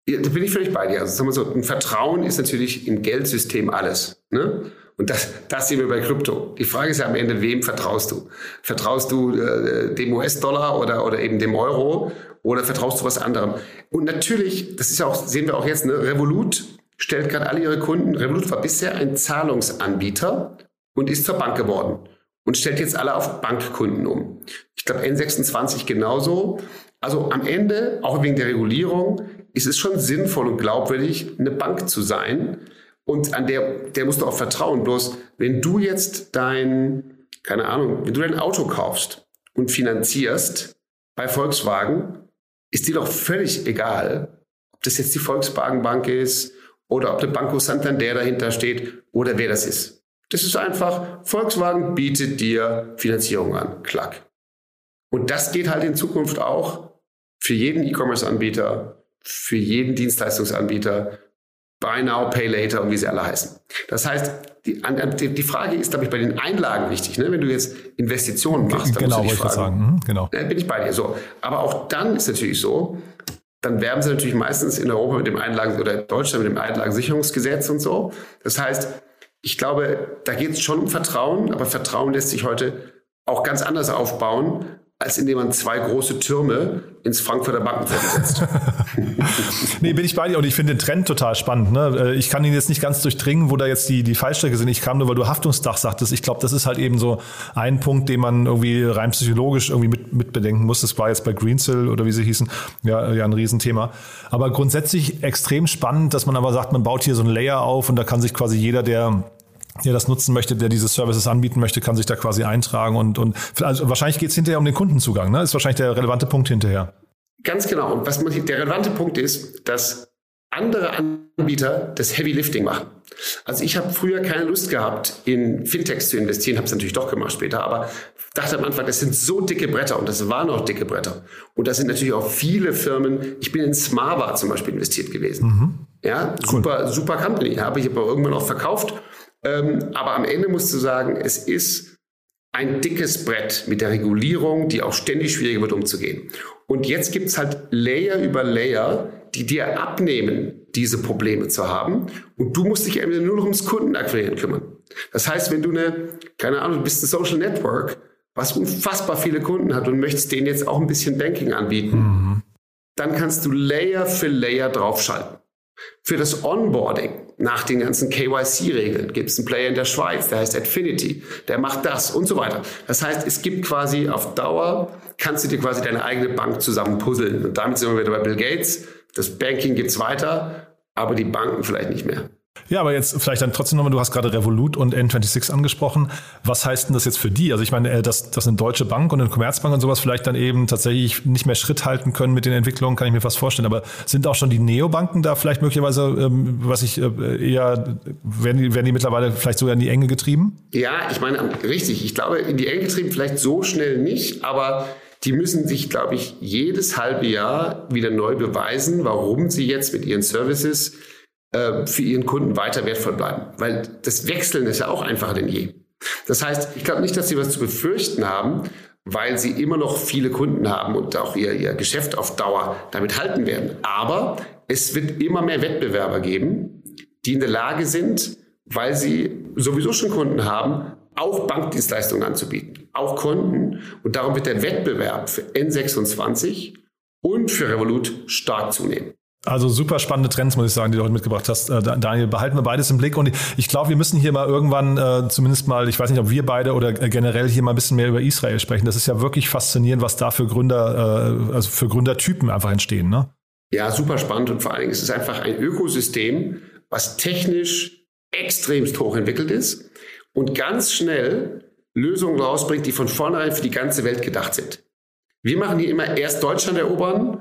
Ja, 0.10 0.20
da 0.22 0.30
bin 0.30 0.44
ich 0.44 0.52
völlig 0.52 0.74
bei 0.74 0.88
dir. 0.88 1.00
Also 1.02 1.16
sagen 1.16 1.30
wir 1.30 1.34
so, 1.34 1.54
ein 1.54 1.64
Vertrauen 1.64 2.24
ist 2.24 2.38
natürlich 2.38 2.86
im 2.86 3.02
Geldsystem 3.02 3.70
alles. 3.70 4.22
Ne? 4.30 4.72
Und 4.98 5.10
das, 5.10 5.30
das 5.48 5.70
sehen 5.70 5.80
wir 5.80 5.88
bei 5.88 6.02
Krypto. 6.02 6.54
Die 6.58 6.66
Frage 6.66 6.92
ist 6.92 7.00
ja 7.00 7.06
am 7.06 7.16
Ende, 7.16 7.42
wem 7.42 7.64
vertraust 7.64 8.12
du? 8.12 8.28
Vertraust 8.62 9.10
du 9.10 9.38
äh, 9.38 9.96
dem 9.96 10.14
US-Dollar 10.14 10.80
oder, 10.80 11.06
oder 11.06 11.20
eben 11.20 11.40
dem 11.40 11.56
Euro 11.56 12.12
oder 12.44 12.66
vertraust 12.66 13.00
du 13.00 13.06
was 13.06 13.18
anderem? 13.18 13.56
Und 13.90 14.04
natürlich, 14.04 14.76
das 14.76 14.92
ist 14.92 15.00
ja 15.00 15.06
auch, 15.06 15.16
sehen 15.16 15.48
wir 15.48 15.58
auch 15.58 15.66
jetzt, 15.66 15.86
ne, 15.86 15.94
Revolut 15.94 16.66
stellt 16.98 17.30
gerade 17.30 17.50
alle 17.50 17.62
ihre 17.62 17.80
Kunden. 17.80 18.16
Revolut 18.16 18.50
war 18.52 18.62
bisher 18.62 18.96
ein 18.96 19.18
Zahlungsanbieter 19.18 20.58
und 20.96 21.10
ist 21.10 21.26
zur 21.26 21.38
Bank 21.38 21.58
geworden 21.58 22.08
und 22.46 22.58
stellt 22.58 22.80
jetzt 22.80 22.96
alle 22.96 23.16
auf 23.16 23.42
Bankkunden 23.42 24.08
um. 24.08 24.42
Ich 24.76 24.86
glaube 24.86 25.02
N26 25.02 25.86
genauso. 25.86 26.60
Also 27.02 27.32
am 27.32 27.46
Ende, 27.46 28.00
auch 28.02 28.24
wegen 28.24 28.36
der 28.36 28.48
Regulierung, 28.48 29.24
ist 29.54 29.68
es 29.68 29.78
schon 29.78 30.00
sinnvoll 30.00 30.48
und 30.48 30.58
glaubwürdig, 30.58 31.40
eine 31.40 31.52
Bank 31.52 31.90
zu 31.90 32.02
sein. 32.02 32.58
Und 33.04 33.34
an 33.34 33.48
der, 33.48 33.90
der 33.90 34.06
musst 34.06 34.22
du 34.22 34.26
auch 34.26 34.36
vertrauen. 34.36 34.84
Bloß, 34.84 35.18
wenn 35.38 35.62
du 35.62 35.80
jetzt 35.80 36.36
dein, 36.36 37.28
keine 37.44 37.66
Ahnung, 37.66 38.06
wenn 38.06 38.14
du 38.14 38.22
dein 38.22 38.40
Auto 38.40 38.66
kaufst 38.66 39.28
und 39.54 39.72
finanzierst 39.72 40.76
bei 41.16 41.28
Volkswagen, 41.28 42.30
ist 42.72 42.88
dir 42.88 42.96
doch 42.96 43.08
völlig 43.08 43.68
egal, 43.68 44.40
ob 44.74 44.84
das 44.84 44.98
jetzt 44.98 45.14
die 45.16 45.20
Volkswagen 45.20 45.82
Bank 45.82 46.08
ist 46.08 46.55
oder 46.88 47.14
ob 47.14 47.20
der 47.20 47.28
Banco 47.28 47.60
Santander 47.60 48.14
dahinter 48.14 48.52
steht 48.52 49.04
oder 49.12 49.38
wer 49.38 49.50
das 49.50 49.66
ist. 49.66 50.04
Das 50.30 50.44
ist 50.44 50.56
einfach, 50.56 51.24
Volkswagen 51.24 51.96
bietet 51.96 52.40
dir 52.40 52.96
Finanzierung 52.98 53.56
an. 53.56 53.84
Klack. 53.84 54.26
Und 55.12 55.30
das 55.30 55.52
geht 55.52 55.70
halt 55.70 55.84
in 55.84 55.96
Zukunft 55.96 56.40
auch 56.40 56.92
für 57.40 57.54
jeden 57.54 57.84
E-Commerce-Anbieter, 57.84 59.04
für 59.22 59.56
jeden 59.56 59.96
Dienstleistungsanbieter. 59.96 61.20
Buy 61.80 62.04
Now, 62.04 62.30
Pay 62.30 62.48
Later 62.48 62.82
und 62.82 62.92
wie 62.92 62.98
sie 62.98 63.08
alle 63.08 63.24
heißen. 63.24 63.60
Das 63.90 64.06
heißt, 64.06 64.32
die, 64.66 64.82
die 65.30 65.44
Frage 65.44 65.76
ist, 65.76 65.92
glaube 65.92 66.06
ich, 66.06 66.12
bei 66.12 66.18
den 66.18 66.40
Einlagen 66.40 66.90
wichtig. 66.90 67.18
Ne? 67.18 67.32
Wenn 67.32 67.42
du 67.42 67.48
jetzt 67.48 67.76
Investitionen 67.98 68.68
machst, 68.68 68.96
dann 68.96 69.04
genau, 69.04 69.24
musst 69.24 69.40
du 69.40 69.44
dich 69.44 69.54
fragen, 69.54 69.78
mhm, 69.78 70.00
genau. 70.06 70.30
Ne, 70.34 70.46
bin 70.46 70.58
ich 70.58 70.68
bei 70.68 70.84
dir. 70.84 70.94
So. 70.94 71.18
Aber 71.42 71.60
auch 71.60 71.88
dann 71.88 72.16
ist 72.16 72.28
natürlich 72.28 72.60
so, 72.60 72.98
dann 73.66 73.82
werben 73.82 74.02
sie 74.02 74.10
natürlich 74.10 74.36
meistens 74.36 74.78
in 74.78 74.92
Europa 74.92 75.18
mit 75.18 75.28
dem 75.28 75.38
Einlagen 75.38 75.80
oder 75.80 76.02
in 76.02 76.08
Deutschland 76.08 76.44
mit 76.44 76.54
dem 76.54 76.58
Einlagensicherungsgesetz 76.60 77.70
und 77.70 77.80
so. 77.80 78.12
Das 78.44 78.60
heißt, 78.60 79.02
ich 79.42 79.58
glaube, 79.58 80.18
da 80.24 80.34
geht 80.34 80.52
es 80.52 80.62
schon 80.62 80.80
um 80.80 80.88
Vertrauen, 80.88 81.52
aber 81.52 81.66
Vertrauen 81.66 82.14
lässt 82.14 82.30
sich 82.30 82.44
heute 82.44 82.94
auch 83.26 83.44
ganz 83.44 83.64
anders 83.64 83.90
aufbauen, 83.90 84.80
als 84.98 85.18
indem 85.18 85.38
man 85.38 85.52
zwei 85.52 85.78
große 85.78 86.20
Türme 86.20 86.84
ins 87.04 87.20
Frankfurter 87.20 87.60
Bankenviertel 87.60 88.10
setzt. 88.10 88.44
nee, 89.82 89.92
bin 89.92 90.06
ich 90.06 90.16
bei 90.16 90.30
dir 90.30 90.38
und 90.38 90.46
ich 90.46 90.56
finde 90.56 90.74
den 90.74 90.80
Trend 90.80 91.06
total 91.06 91.36
spannend. 91.36 91.74
Ne? 91.74 91.96
Äh, 92.00 92.16
ich 92.16 92.30
kann 92.30 92.46
ihn 92.46 92.54
jetzt 92.54 92.70
nicht 92.70 92.82
ganz 92.82 93.02
durchdringen, 93.02 93.52
wo 93.52 93.58
da 93.58 93.68
jetzt 93.68 93.90
die, 93.90 94.04
die 94.04 94.16
Fallstrecke 94.16 94.56
sind. 94.56 94.70
Ich 94.70 94.82
kam 94.82 94.98
nur, 94.98 95.10
weil 95.10 95.16
du 95.16 95.28
Haftungsdach 95.28 95.76
sagtest. 95.76 96.14
Ich 96.14 96.22
glaube, 96.22 96.40
das 96.42 96.54
ist 96.54 96.66
halt 96.66 96.78
eben 96.78 96.98
so 96.98 97.22
ein 97.56 97.82
Punkt, 97.82 98.08
den 98.08 98.22
man 98.22 98.46
irgendwie 98.46 98.86
rein 98.86 99.12
psychologisch 99.12 99.70
irgendwie 99.70 99.90
mit, 99.90 100.14
mit 100.14 100.32
bedenken 100.32 100.64
muss. 100.64 100.80
Das 100.80 100.98
war 100.98 101.10
jetzt 101.10 101.26
bei 101.26 101.34
Greensill 101.34 101.90
oder 101.90 102.06
wie 102.06 102.14
sie 102.14 102.24
hießen, 102.24 102.50
ja, 102.84 103.12
ja 103.12 103.26
ein 103.26 103.34
Riesenthema. 103.34 103.92
Aber 104.32 104.50
grundsätzlich 104.52 105.24
extrem 105.24 105.68
spannend, 105.68 106.14
dass 106.14 106.26
man 106.26 106.38
aber 106.38 106.54
sagt, 106.54 106.72
man 106.72 106.84
baut 106.84 107.04
hier 107.04 107.16
so 107.16 107.24
ein 107.24 107.30
Layer 107.30 107.60
auf 107.60 107.90
und 107.90 107.98
da 107.98 108.06
kann 108.06 108.22
sich 108.22 108.34
quasi 108.34 108.58
jeder, 108.58 108.82
der 108.82 109.26
der 109.84 109.94
das 109.94 110.08
nutzen 110.08 110.34
möchte, 110.34 110.56
der 110.56 110.70
diese 110.70 110.88
Services 110.88 111.28
anbieten 111.28 111.60
möchte, 111.60 111.82
kann 111.82 111.96
sich 111.96 112.06
da 112.06 112.16
quasi 112.16 112.44
eintragen 112.44 112.96
und, 112.96 113.18
und 113.18 113.36
also 113.62 113.90
wahrscheinlich 113.90 114.20
geht 114.20 114.30
es 114.30 114.36
hinterher 114.36 114.60
um 114.60 114.66
den 114.66 114.74
Kundenzugang, 114.74 115.32
ne? 115.32 115.42
Ist 115.42 115.54
wahrscheinlich 115.54 115.78
der 115.78 115.98
relevante 115.98 116.26
Punkt 116.26 116.48
hinterher. 116.48 116.94
Ganz 117.44 117.68
genau. 117.68 117.94
Und 117.94 118.08
was 118.08 118.24
man, 118.24 118.34
der 118.46 118.58
relevante 118.58 118.90
Punkt 118.90 119.18
ist, 119.18 119.68
dass 119.68 120.12
andere 120.50 120.92
Anbieter 120.92 121.94
das 121.96 122.18
Heavy 122.18 122.32
Lifting 122.32 122.64
machen. 122.64 122.88
Also 123.44 123.64
ich 123.64 123.78
habe 123.78 123.92
früher 123.92 124.22
keine 124.22 124.46
Lust 124.46 124.70
gehabt, 124.70 125.14
in 125.26 125.66
Fintechs 125.66 126.10
zu 126.10 126.18
investieren, 126.18 126.58
habe 126.58 126.66
es 126.66 126.72
natürlich 126.72 126.94
doch 126.94 127.10
gemacht 127.10 127.34
später, 127.34 127.64
aber 127.64 127.90
dachte 128.34 128.58
am 128.58 128.66
Anfang, 128.66 128.86
das 128.86 129.00
sind 129.00 129.16
so 129.16 129.42
dicke 129.42 129.68
Bretter 129.68 130.00
und 130.00 130.08
das 130.08 130.28
waren 130.30 130.50
auch 130.50 130.66
dicke 130.66 130.86
Bretter. 130.86 131.24
Und 131.56 131.68
das 131.68 131.78
sind 131.78 131.88
natürlich 131.88 132.14
auch 132.14 132.30
viele 132.30 132.74
Firmen. 132.74 133.36
Ich 133.40 133.52
bin 133.52 133.64
in 133.64 133.74
Smava 133.74 134.36
zum 134.36 134.50
Beispiel 134.50 134.74
investiert 134.74 135.12
gewesen. 135.12 135.48
Mhm. 135.48 135.88
Ja, 136.04 136.36
super, 136.46 136.84
cool. 136.84 136.88
super 136.92 137.18
Company. 137.18 137.56
Habe 137.56 137.80
ich 137.80 137.88
aber 137.88 138.06
irgendwann 138.06 138.34
auch 138.34 138.46
verkauft 138.46 138.94
ähm, 139.46 139.92
aber 139.94 140.16
am 140.16 140.26
Ende 140.26 140.50
musst 140.50 140.74
du 140.74 140.78
sagen, 140.78 141.16
es 141.16 141.38
ist 141.38 141.98
ein 142.52 142.82
dickes 142.82 143.26
Brett 143.26 143.66
mit 143.68 143.82
der 143.82 143.92
Regulierung, 143.92 144.70
die 144.70 144.82
auch 144.82 144.94
ständig 144.94 145.34
schwieriger 145.34 145.62
wird 145.62 145.74
umzugehen. 145.74 146.32
Und 146.68 146.88
jetzt 146.88 147.12
gibt 147.12 147.28
es 147.28 147.38
halt 147.38 147.68
Layer 147.70 148.18
über 148.18 148.44
Layer, 148.44 149.12
die 149.36 149.46
dir 149.46 149.80
abnehmen, 149.80 150.66
diese 150.74 151.02
Probleme 151.02 151.48
zu 151.48 151.68
haben. 151.68 152.08
Und 152.38 152.56
du 152.58 152.66
musst 152.66 152.88
dich 152.88 153.02
eben 153.02 153.26
nur 153.26 153.36
noch 153.36 153.44
ums 153.44 153.66
Kundenakquirieren 153.66 154.36
kümmern. 154.36 154.64
Das 155.12 155.28
heißt, 155.28 155.52
wenn 155.52 155.62
du 155.62 155.70
eine, 155.70 156.18
keine 156.38 156.62
Ahnung, 156.62 156.78
du 156.78 156.84
bist 156.84 157.04
ein 157.04 157.08
Social 157.08 157.38
Network, 157.38 157.98
was 158.34 158.54
unfassbar 158.54 159.18
viele 159.18 159.42
Kunden 159.42 159.76
hat 159.76 159.88
und 159.88 160.00
möchtest 160.00 160.32
denen 160.32 160.48
jetzt 160.48 160.68
auch 160.68 160.80
ein 160.80 160.88
bisschen 160.88 161.18
Banking 161.18 161.54
anbieten, 161.54 161.98
mhm. 161.98 162.44
dann 162.96 163.16
kannst 163.16 163.46
du 163.46 163.52
Layer 163.52 164.06
für 164.06 164.28
Layer 164.28 164.70
draufschalten. 164.70 165.38
Für 166.04 166.18
das 166.18 166.44
Onboarding 166.44 167.34
nach 167.38 167.64
den 167.64 167.80
ganzen 167.80 168.10
KYC-Regeln 168.10 169.12
gibt 169.12 169.30
es 169.30 169.38
einen 169.38 169.46
Player 169.46 169.70
in 169.70 169.76
der 169.76 169.86
Schweiz, 169.86 170.30
der 170.30 170.40
heißt 170.40 170.56
Affinity, 170.56 171.24
der 171.48 171.58
macht 171.58 171.86
das 171.86 172.12
und 172.12 172.26
so 172.28 172.38
weiter. 172.38 172.62
Das 172.88 173.04
heißt, 173.04 173.28
es 173.28 173.42
gibt 173.42 173.66
quasi 173.66 174.08
auf 174.10 174.36
Dauer, 174.36 174.92
kannst 175.18 175.44
du 175.44 175.50
dir 175.50 175.60
quasi 175.60 175.82
deine 175.82 176.04
eigene 176.04 176.30
Bank 176.30 176.62
zusammen 176.62 176.98
puzzeln. 176.98 177.46
Und 177.46 177.58
damit 177.58 177.78
sind 177.78 177.94
wir 177.94 178.00
wieder 178.00 178.12
bei 178.12 178.20
Bill 178.20 178.36
Gates. 178.36 178.88
Das 179.16 179.38
Banking 179.38 179.76
gibt's 179.76 180.00
weiter, 180.00 180.68
aber 180.94 181.16
die 181.16 181.26
Banken 181.26 181.64
vielleicht 181.64 181.90
nicht 181.90 182.06
mehr. 182.06 182.30
Ja, 182.68 182.82
aber 182.82 182.94
jetzt 182.94 183.22
vielleicht 183.22 183.42
dann 183.42 183.54
trotzdem 183.54 183.78
nochmal, 183.78 183.92
du 183.92 184.00
hast 184.00 184.12
gerade 184.12 184.34
Revolut 184.34 184.76
und 184.76 184.96
N26 184.96 185.52
angesprochen. 185.52 186.10
Was 186.44 186.66
heißt 186.66 186.90
denn 186.90 186.94
das 186.96 187.06
jetzt 187.06 187.18
für 187.18 187.30
die? 187.30 187.52
Also 187.52 187.64
ich 187.64 187.72
meine, 187.72 187.92
äh, 187.92 188.02
dass, 188.02 188.32
dass 188.32 188.48
eine 188.48 188.58
Deutsche 188.58 188.86
Bank 188.86 189.14
und 189.14 189.22
eine 189.22 189.30
Commerzbank 189.30 189.74
und 189.74 189.82
sowas 189.82 190.00
vielleicht 190.00 190.26
dann 190.26 190.36
eben 190.36 190.66
tatsächlich 190.66 191.26
nicht 191.26 191.46
mehr 191.46 191.56
Schritt 191.56 191.86
halten 191.86 192.12
können 192.14 192.34
mit 192.34 192.46
den 192.46 192.54
Entwicklungen, 192.54 192.96
kann 192.96 193.08
ich 193.08 193.14
mir 193.14 193.22
fast 193.22 193.38
vorstellen. 193.38 193.68
Aber 193.68 193.84
sind 194.06 194.26
auch 194.26 194.36
schon 194.36 194.50
die 194.50 194.60
Neobanken 194.60 195.22
da 195.22 195.36
vielleicht 195.36 195.62
möglicherweise, 195.62 196.02
ähm, 196.02 196.60
was 196.62 196.82
ich 196.82 197.00
äh, 197.00 197.54
eher, 197.54 198.00
werden 198.24 198.58
die, 198.58 198.74
werden 198.74 198.86
die 198.86 198.92
mittlerweile 198.92 199.32
vielleicht 199.32 199.60
sogar 199.60 199.74
in 199.74 199.80
die 199.80 199.90
Enge 199.90 200.08
getrieben? 200.08 200.58
Ja, 200.74 201.10
ich 201.12 201.22
meine, 201.22 201.40
richtig. 201.64 202.04
Ich 202.04 202.16
glaube, 202.16 202.40
in 202.40 202.58
die 202.58 202.68
Enge 202.68 202.86
getrieben 202.86 203.12
vielleicht 203.12 203.38
so 203.38 203.62
schnell 203.62 204.00
nicht, 204.00 204.44
aber 204.44 204.88
die 205.24 205.34
müssen 205.34 205.68
sich, 205.68 205.90
glaube 205.90 206.16
ich, 206.16 206.36
jedes 206.40 206.98
halbe 206.98 207.28
Jahr 207.28 207.88
wieder 207.92 208.10
neu 208.10 208.36
beweisen, 208.36 209.04
warum 209.04 209.50
sie 209.50 209.68
jetzt 209.68 209.94
mit 209.94 210.06
ihren 210.06 210.22
Services 210.22 210.94
äh, 211.52 211.86
für 211.86 212.02
ihren 212.02 212.26
Kunden 212.26 212.58
weiter 212.58 212.86
wertvoll 212.86 213.14
bleiben. 213.14 213.48
Weil 213.58 213.84
das 214.02 214.28
Wechseln 214.28 214.68
ist 214.68 214.80
ja 214.80 214.88
auch 214.88 215.02
einfacher 215.02 215.34
denn 215.34 215.48
je. 215.48 215.74
Das 216.28 216.44
heißt, 216.44 216.76
ich 216.76 216.84
glaube 216.84 217.02
nicht, 217.02 217.16
dass 217.18 217.30
sie 217.30 217.38
was 217.38 217.52
zu 217.52 217.60
befürchten 217.60 218.28
haben, 218.28 218.64
weil 219.06 219.38
sie 219.38 219.62
immer 219.62 219.78
noch 219.78 219.98
viele 219.98 220.32
Kunden 220.32 220.70
haben 220.70 220.96
und 220.96 221.16
auch 221.16 221.36
ihr, 221.36 221.54
ihr 221.54 221.74
Geschäft 221.76 222.18
auf 222.18 222.36
Dauer 222.36 222.76
damit 222.92 223.20
halten 223.20 223.46
werden. 223.46 223.78
Aber 223.84 224.38
es 224.68 224.96
wird 224.96 225.22
immer 225.22 225.42
mehr 225.42 225.62
Wettbewerber 225.62 226.20
geben, 226.20 226.84
die 227.26 227.34
in 227.34 227.40
der 227.40 227.50
Lage 227.50 227.86
sind, 227.86 228.38
weil 228.66 228.96
sie 228.96 229.46
sowieso 229.56 229.94
schon 229.94 230.10
Kunden 230.10 230.46
haben, 230.46 230.94
auch 231.16 231.48
Bankdienstleistungen 231.48 232.24
anzubieten, 232.24 232.90
auch 232.94 233.16
Kunden. 233.16 233.84
Und 234.04 234.16
darum 234.16 234.36
wird 234.36 234.48
der 234.48 234.62
Wettbewerb 234.62 235.30
für 235.30 235.42
N26 235.42 236.74
und 237.22 237.52
für 237.52 237.70
Revolut 237.70 238.12
stark 238.28 238.74
zunehmen. 238.74 239.14
Also 239.44 239.70
super 239.70 240.00
spannende 240.00 240.30
Trends, 240.30 240.58
muss 240.58 240.68
ich 240.68 240.74
sagen, 240.74 240.92
die 240.92 240.98
du 240.98 241.04
heute 241.04 241.14
mitgebracht 241.14 241.48
hast. 241.50 241.70
Äh, 241.70 241.82
Daniel, 241.82 242.28
behalten 242.28 242.56
wir 242.58 242.64
beides 242.64 242.90
im 242.90 242.98
Blick. 242.98 243.16
Und 243.16 243.32
ich 243.58 243.68
glaube, 243.68 243.90
wir 243.90 243.96
müssen 243.96 244.20
hier 244.20 244.32
mal 244.32 244.48
irgendwann 244.48 244.98
äh, 244.98 245.30
zumindest 245.30 245.68
mal, 245.68 245.88
ich 245.88 246.00
weiß 246.00 246.10
nicht, 246.10 246.20
ob 246.20 246.30
wir 246.30 246.46
beide 246.46 246.74
oder 246.74 246.94
generell 246.94 247.48
hier 247.48 247.62
mal 247.62 247.72
ein 247.72 247.76
bisschen 247.76 247.98
mehr 247.98 248.08
über 248.08 248.22
Israel 248.22 248.60
sprechen. 248.60 248.86
Das 248.86 248.96
ist 248.96 249.06
ja 249.06 249.22
wirklich 249.22 249.50
faszinierend, 249.50 250.02
was 250.02 250.16
da 250.16 250.32
für 250.32 250.48
Gründer, 250.48 251.48
äh, 251.50 251.54
also 251.54 251.70
für 251.70 251.88
Gründertypen 251.88 252.50
einfach 252.50 252.72
entstehen. 252.72 253.10
Ne? 253.10 253.30
Ja, 253.72 253.92
super 253.92 254.18
spannend. 254.18 254.50
Und 254.50 254.64
vor 254.64 254.72
allen 254.72 254.82
Dingen 254.82 254.94
ist 254.94 255.04
es 255.04 255.12
einfach 255.12 255.40
ein 255.40 255.58
Ökosystem, 255.58 256.62
was 256.90 257.18
technisch 257.18 258.06
extremst 258.32 259.00
hochentwickelt 259.00 259.52
ist 259.52 259.92
und 260.34 260.56
ganz 260.56 260.92
schnell 260.92 261.72
Lösungen 261.94 262.40
rausbringt, 262.40 262.86
die 262.86 262.92
von 262.92 263.08
vornherein 263.08 263.52
für 263.52 263.62
die 263.62 263.72
ganze 263.72 264.04
Welt 264.04 264.22
gedacht 264.22 264.54
sind. 264.54 264.84
Wir 265.44 265.58
machen 265.58 265.80
hier 265.80 265.90
immer 265.90 266.18
erst 266.18 266.44
Deutschland 266.44 266.78
erobern 266.78 267.35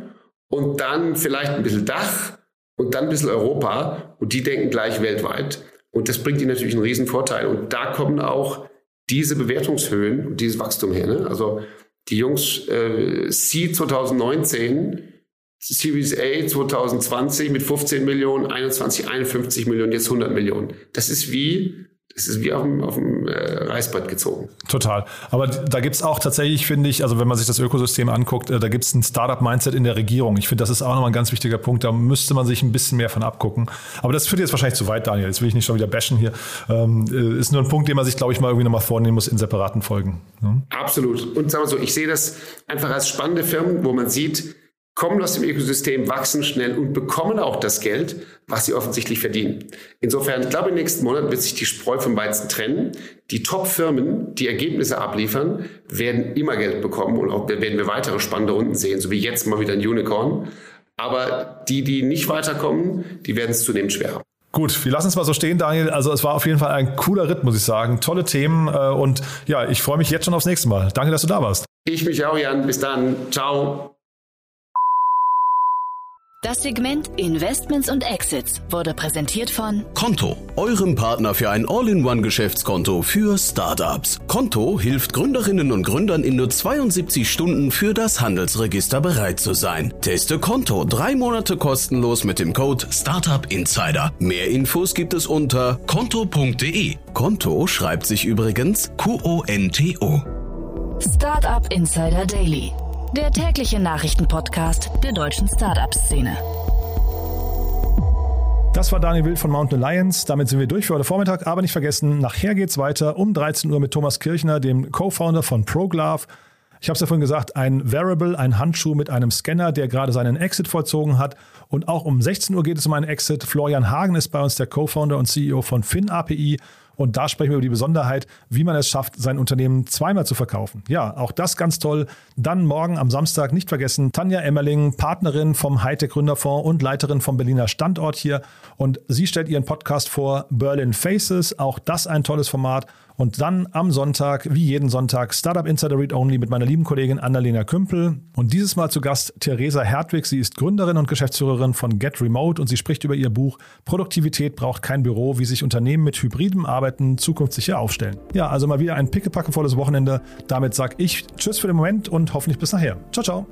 und 0.54 0.80
dann 0.80 1.16
vielleicht 1.16 1.50
ein 1.50 1.64
bisschen 1.64 1.84
Dach 1.84 2.38
und 2.76 2.94
dann 2.94 3.04
ein 3.04 3.10
bisschen 3.10 3.28
Europa 3.28 4.16
und 4.20 4.32
die 4.32 4.42
denken 4.42 4.70
gleich 4.70 5.02
weltweit. 5.02 5.64
Und 5.90 6.08
das 6.08 6.18
bringt 6.18 6.40
ihnen 6.40 6.50
natürlich 6.50 6.74
einen 6.74 6.82
riesen 6.82 7.06
Vorteil. 7.06 7.46
Und 7.46 7.72
da 7.72 7.86
kommen 7.92 8.20
auch 8.20 8.68
diese 9.10 9.34
Bewertungshöhen 9.36 10.26
und 10.26 10.40
dieses 10.40 10.58
Wachstum 10.60 10.92
her. 10.92 11.06
Ne? 11.06 11.26
Also 11.26 11.62
die 12.08 12.18
Jungs 12.18 12.68
äh, 12.68 13.28
C 13.30 13.72
2019, 13.72 15.12
Series 15.58 16.16
A 16.16 16.46
2020 16.46 17.50
mit 17.50 17.62
15 17.62 18.04
Millionen, 18.04 18.46
21, 18.46 19.08
51 19.08 19.66
Millionen, 19.66 19.92
jetzt 19.92 20.06
100 20.06 20.32
Millionen. 20.32 20.74
Das 20.92 21.08
ist 21.08 21.32
wie 21.32 21.86
es 22.16 22.28
ist 22.28 22.42
wie 22.42 22.52
auf 22.52 22.62
dem, 22.62 22.80
auf 22.80 22.94
dem 22.94 23.26
äh, 23.26 23.64
Reißbrett 23.64 24.06
gezogen. 24.06 24.48
Total. 24.68 25.04
Aber 25.30 25.48
da 25.48 25.80
gibt 25.80 25.96
es 25.96 26.02
auch 26.02 26.20
tatsächlich, 26.20 26.64
finde 26.64 26.88
ich, 26.88 27.02
also 27.02 27.18
wenn 27.18 27.26
man 27.26 27.36
sich 27.36 27.46
das 27.46 27.58
Ökosystem 27.58 28.08
anguckt, 28.08 28.50
äh, 28.50 28.60
da 28.60 28.68
gibt 28.68 28.84
es 28.84 28.94
ein 28.94 29.02
Startup-Mindset 29.02 29.74
in 29.74 29.82
der 29.82 29.96
Regierung. 29.96 30.36
Ich 30.36 30.46
finde, 30.46 30.62
das 30.62 30.70
ist 30.70 30.80
auch 30.82 30.94
nochmal 30.94 31.10
ein 31.10 31.12
ganz 31.12 31.32
wichtiger 31.32 31.58
Punkt. 31.58 31.82
Da 31.82 31.90
müsste 31.90 32.34
man 32.34 32.46
sich 32.46 32.62
ein 32.62 32.70
bisschen 32.70 32.98
mehr 32.98 33.10
von 33.10 33.24
abgucken. 33.24 33.68
Aber 34.00 34.12
das 34.12 34.28
führt 34.28 34.38
jetzt 34.38 34.52
wahrscheinlich 34.52 34.78
zu 34.78 34.86
weit, 34.86 35.08
Daniel. 35.08 35.26
Jetzt 35.26 35.40
will 35.40 35.48
ich 35.48 35.54
nicht 35.54 35.64
schon 35.64 35.74
wieder 35.74 35.88
bashen 35.88 36.16
hier. 36.16 36.32
Ähm, 36.68 37.06
äh, 37.10 37.38
ist 37.38 37.52
nur 37.52 37.62
ein 37.62 37.68
Punkt, 37.68 37.88
den 37.88 37.96
man 37.96 38.04
sich, 38.04 38.16
glaube 38.16 38.32
ich, 38.32 38.40
mal 38.40 38.48
irgendwie 38.48 38.64
nochmal 38.64 38.80
vornehmen 38.80 39.14
muss 39.14 39.26
in 39.26 39.36
separaten 39.36 39.82
Folgen. 39.82 40.20
Ne? 40.40 40.62
Absolut. 40.70 41.36
Und 41.36 41.50
sagen 41.50 41.64
wir 41.64 41.68
so, 41.68 41.78
ich 41.78 41.92
sehe 41.92 42.06
das 42.06 42.36
einfach 42.68 42.90
als 42.90 43.08
spannende 43.08 43.42
Firmen, 43.42 43.84
wo 43.84 43.92
man 43.92 44.08
sieht, 44.08 44.54
kommen 44.94 45.20
aus 45.22 45.34
dem 45.34 45.42
Ökosystem, 45.44 46.08
wachsen 46.08 46.44
schnell 46.44 46.78
und 46.78 46.92
bekommen 46.92 47.38
auch 47.38 47.56
das 47.56 47.80
Geld, 47.80 48.16
was 48.46 48.66
sie 48.66 48.74
offensichtlich 48.74 49.18
verdienen. 49.18 49.64
Insofern, 50.00 50.42
ich 50.42 50.50
glaube, 50.50 50.68
im 50.68 50.76
nächsten 50.76 51.04
Monat 51.04 51.30
wird 51.30 51.42
sich 51.42 51.54
die 51.54 51.66
Spreu 51.66 51.98
vom 51.98 52.16
Weizen 52.16 52.48
trennen. 52.48 52.92
Die 53.30 53.42
Top-Firmen, 53.42 54.34
die 54.34 54.46
Ergebnisse 54.46 54.98
abliefern, 54.98 55.68
werden 55.88 56.34
immer 56.34 56.56
Geld 56.56 56.80
bekommen 56.80 57.18
und 57.18 57.30
auch 57.30 57.48
werden 57.48 57.76
wir 57.76 57.86
weitere 57.86 58.20
spannende 58.20 58.52
Runden 58.52 58.74
sehen, 58.74 59.00
so 59.00 59.10
wie 59.10 59.18
jetzt 59.18 59.46
mal 59.46 59.58
wieder 59.58 59.72
ein 59.72 59.86
Unicorn. 59.86 60.48
Aber 60.96 61.64
die, 61.68 61.82
die 61.82 62.02
nicht 62.02 62.28
weiterkommen, 62.28 63.20
die 63.26 63.34
werden 63.34 63.50
es 63.50 63.64
zunehmend 63.64 63.92
schwerer. 63.92 64.22
Gut, 64.52 64.84
wir 64.84 64.92
lassen 64.92 65.08
es 65.08 65.16
mal 65.16 65.24
so 65.24 65.32
stehen, 65.32 65.58
Daniel. 65.58 65.90
Also 65.90 66.12
es 66.12 66.22
war 66.22 66.34
auf 66.34 66.46
jeden 66.46 66.60
Fall 66.60 66.70
ein 66.70 66.94
cooler 66.94 67.28
Ritt, 67.28 67.42
muss 67.42 67.56
ich 67.56 67.64
sagen. 67.64 68.00
Tolle 68.00 68.22
Themen 68.22 68.68
äh, 68.68 68.90
und 68.90 69.20
ja, 69.46 69.68
ich 69.68 69.82
freue 69.82 69.98
mich 69.98 70.10
jetzt 70.10 70.26
schon 70.26 70.34
aufs 70.34 70.46
nächste 70.46 70.68
Mal. 70.68 70.90
Danke, 70.94 71.10
dass 71.10 71.22
du 71.22 71.26
da 71.26 71.42
warst. 71.42 71.64
Ich 71.84 72.04
mich 72.04 72.24
auch, 72.24 72.38
Jan. 72.38 72.64
Bis 72.64 72.78
dann. 72.78 73.16
Ciao. 73.32 73.93
Das 76.44 76.60
Segment 76.60 77.10
Investments 77.16 77.88
und 77.90 78.02
Exits 78.02 78.60
wurde 78.68 78.92
präsentiert 78.92 79.48
von 79.48 79.82
Konto, 79.94 80.36
eurem 80.56 80.94
Partner 80.94 81.32
für 81.32 81.48
ein 81.48 81.66
All-in-One-Geschäftskonto 81.66 83.00
für 83.00 83.38
Startups. 83.38 84.20
Konto 84.26 84.78
hilft 84.78 85.14
Gründerinnen 85.14 85.72
und 85.72 85.84
Gründern 85.84 86.22
in 86.22 86.36
nur 86.36 86.50
72 86.50 87.32
Stunden 87.32 87.70
für 87.70 87.94
das 87.94 88.20
Handelsregister 88.20 89.00
bereit 89.00 89.40
zu 89.40 89.54
sein. 89.54 89.94
Teste 90.02 90.38
Konto 90.38 90.84
drei 90.84 91.14
Monate 91.14 91.56
kostenlos 91.56 92.24
mit 92.24 92.38
dem 92.38 92.52
Code 92.52 92.88
Startup 92.90 93.50
Insider. 93.50 94.12
Mehr 94.18 94.48
Infos 94.48 94.94
gibt 94.94 95.14
es 95.14 95.26
unter 95.26 95.80
konto.de. 95.86 96.96
Konto 97.14 97.66
schreibt 97.66 98.04
sich 98.04 98.26
übrigens 98.26 98.92
Q-O-N-T-O. 98.98 100.22
Startup 101.00 101.72
Insider 101.72 102.26
Daily 102.26 102.70
der 103.14 103.30
tägliche 103.30 103.78
Nachrichtenpodcast 103.78 104.90
der 105.04 105.12
deutschen 105.12 105.46
Startup-Szene. 105.46 106.36
Das 108.72 108.90
war 108.90 108.98
Daniel 108.98 109.24
Wild 109.24 109.38
von 109.38 109.52
Mountain 109.52 109.84
Alliance. 109.84 110.26
Damit 110.26 110.48
sind 110.48 110.58
wir 110.58 110.66
durch 110.66 110.86
für 110.86 110.94
heute 110.94 111.04
Vormittag. 111.04 111.46
Aber 111.46 111.62
nicht 111.62 111.70
vergessen, 111.70 112.18
nachher 112.18 112.56
geht 112.56 112.70
es 112.70 112.78
weiter 112.78 113.16
um 113.16 113.32
13 113.32 113.70
Uhr 113.70 113.78
mit 113.78 113.92
Thomas 113.92 114.18
Kirchner, 114.18 114.58
dem 114.58 114.90
Co-Founder 114.90 115.44
von 115.44 115.64
ProGlove. 115.64 116.26
Ich 116.80 116.88
habe 116.88 116.94
es 116.94 117.00
ja 117.00 117.06
vorhin 117.06 117.20
gesagt, 117.20 117.54
ein 117.54 117.92
Wearable, 117.92 118.36
ein 118.36 118.58
Handschuh 118.58 118.96
mit 118.96 119.10
einem 119.10 119.30
Scanner, 119.30 119.70
der 119.70 119.86
gerade 119.86 120.12
seinen 120.12 120.34
Exit 120.34 120.66
vollzogen 120.66 121.16
hat. 121.16 121.36
Und 121.68 121.86
auch 121.86 122.04
um 122.04 122.20
16 122.20 122.56
Uhr 122.56 122.64
geht 122.64 122.78
es 122.78 122.86
um 122.86 122.94
einen 122.94 123.06
Exit. 123.06 123.44
Florian 123.44 123.90
Hagen 123.90 124.16
ist 124.16 124.30
bei 124.30 124.42
uns 124.42 124.56
der 124.56 124.66
Co-Founder 124.66 125.18
und 125.18 125.26
CEO 125.26 125.62
von 125.62 125.84
FinAPI. 125.84 126.58
Und 126.96 127.16
da 127.16 127.28
sprechen 127.28 127.50
wir 127.50 127.56
über 127.56 127.62
die 127.62 127.68
Besonderheit, 127.68 128.26
wie 128.50 128.64
man 128.64 128.76
es 128.76 128.88
schafft, 128.88 129.16
sein 129.16 129.38
Unternehmen 129.38 129.86
zweimal 129.86 130.26
zu 130.26 130.34
verkaufen. 130.34 130.82
Ja, 130.88 131.16
auch 131.16 131.32
das 131.32 131.56
ganz 131.56 131.78
toll. 131.78 132.06
Dann 132.36 132.66
morgen 132.66 132.98
am 132.98 133.10
Samstag 133.10 133.52
nicht 133.52 133.68
vergessen, 133.68 134.12
Tanja 134.12 134.40
Emmerling, 134.40 134.96
Partnerin 134.96 135.54
vom 135.54 135.82
Hightech 135.82 136.10
Gründerfonds 136.10 136.66
und 136.66 136.82
Leiterin 136.82 137.20
vom 137.20 137.36
Berliner 137.36 137.68
Standort 137.68 138.16
hier. 138.16 138.42
Und 138.76 139.00
sie 139.08 139.26
stellt 139.26 139.48
ihren 139.48 139.64
Podcast 139.64 140.08
vor, 140.08 140.46
Berlin 140.50 140.92
Faces. 140.92 141.58
Auch 141.58 141.78
das 141.78 142.06
ein 142.06 142.24
tolles 142.24 142.48
Format. 142.48 142.86
Und 143.16 143.40
dann 143.40 143.68
am 143.70 143.92
Sonntag, 143.92 144.48
wie 144.50 144.64
jeden 144.64 144.88
Sonntag, 144.88 145.34
Startup 145.34 145.66
Insider 145.66 145.96
Read 145.96 146.12
Only 146.12 146.38
mit 146.38 146.50
meiner 146.50 146.66
lieben 146.66 146.82
Kollegin 146.82 147.20
Annalena 147.20 147.62
Kümpel. 147.62 148.16
Und 148.34 148.52
dieses 148.52 148.74
Mal 148.74 148.90
zu 148.90 149.00
Gast 149.00 149.34
Theresa 149.38 149.82
Hertwig. 149.82 150.26
Sie 150.26 150.40
ist 150.40 150.56
Gründerin 150.56 150.96
und 150.96 151.06
Geschäftsführerin 151.06 151.74
von 151.74 152.00
Get 152.00 152.20
Remote 152.20 152.60
und 152.60 152.66
sie 152.66 152.76
spricht 152.76 153.04
über 153.04 153.14
ihr 153.14 153.30
Buch 153.30 153.58
Produktivität 153.84 154.56
braucht 154.56 154.82
kein 154.82 155.04
Büro, 155.04 155.38
wie 155.38 155.44
sich 155.44 155.62
Unternehmen 155.62 156.02
mit 156.02 156.16
hybridem 156.16 156.66
Arbeiten 156.84 157.16
zukunftssicher 157.16 157.78
aufstellen. 157.78 158.18
Ja, 158.34 158.48
also 158.48 158.66
mal 158.66 158.78
wieder 158.78 158.94
ein 158.94 159.10
pickepackevolles 159.10 159.76
Wochenende. 159.76 160.20
Damit 160.48 160.74
sage 160.74 160.96
ich 160.98 161.26
Tschüss 161.38 161.58
für 161.58 161.66
den 161.66 161.76
Moment 161.76 162.10
und 162.10 162.34
hoffentlich 162.34 162.58
bis 162.58 162.72
nachher. 162.72 162.98
Ciao, 163.10 163.24
ciao. 163.24 163.46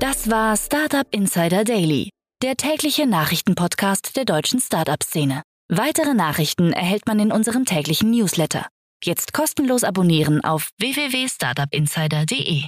Das 0.00 0.28
war 0.28 0.56
Startup 0.56 1.06
Insider 1.12 1.62
Daily 1.62 2.10
der 2.42 2.56
tägliche 2.56 3.06
Nachrichtenpodcast 3.06 4.16
der 4.16 4.24
deutschen 4.24 4.58
Startup-Szene. 4.58 5.42
Weitere 5.68 6.12
Nachrichten 6.12 6.72
erhält 6.72 7.06
man 7.06 7.20
in 7.20 7.30
unserem 7.30 7.66
täglichen 7.66 8.10
Newsletter. 8.10 8.66
Jetzt 9.04 9.32
kostenlos 9.32 9.84
abonnieren 9.84 10.42
auf 10.42 10.70
www.startupinsider.de. 10.80 12.64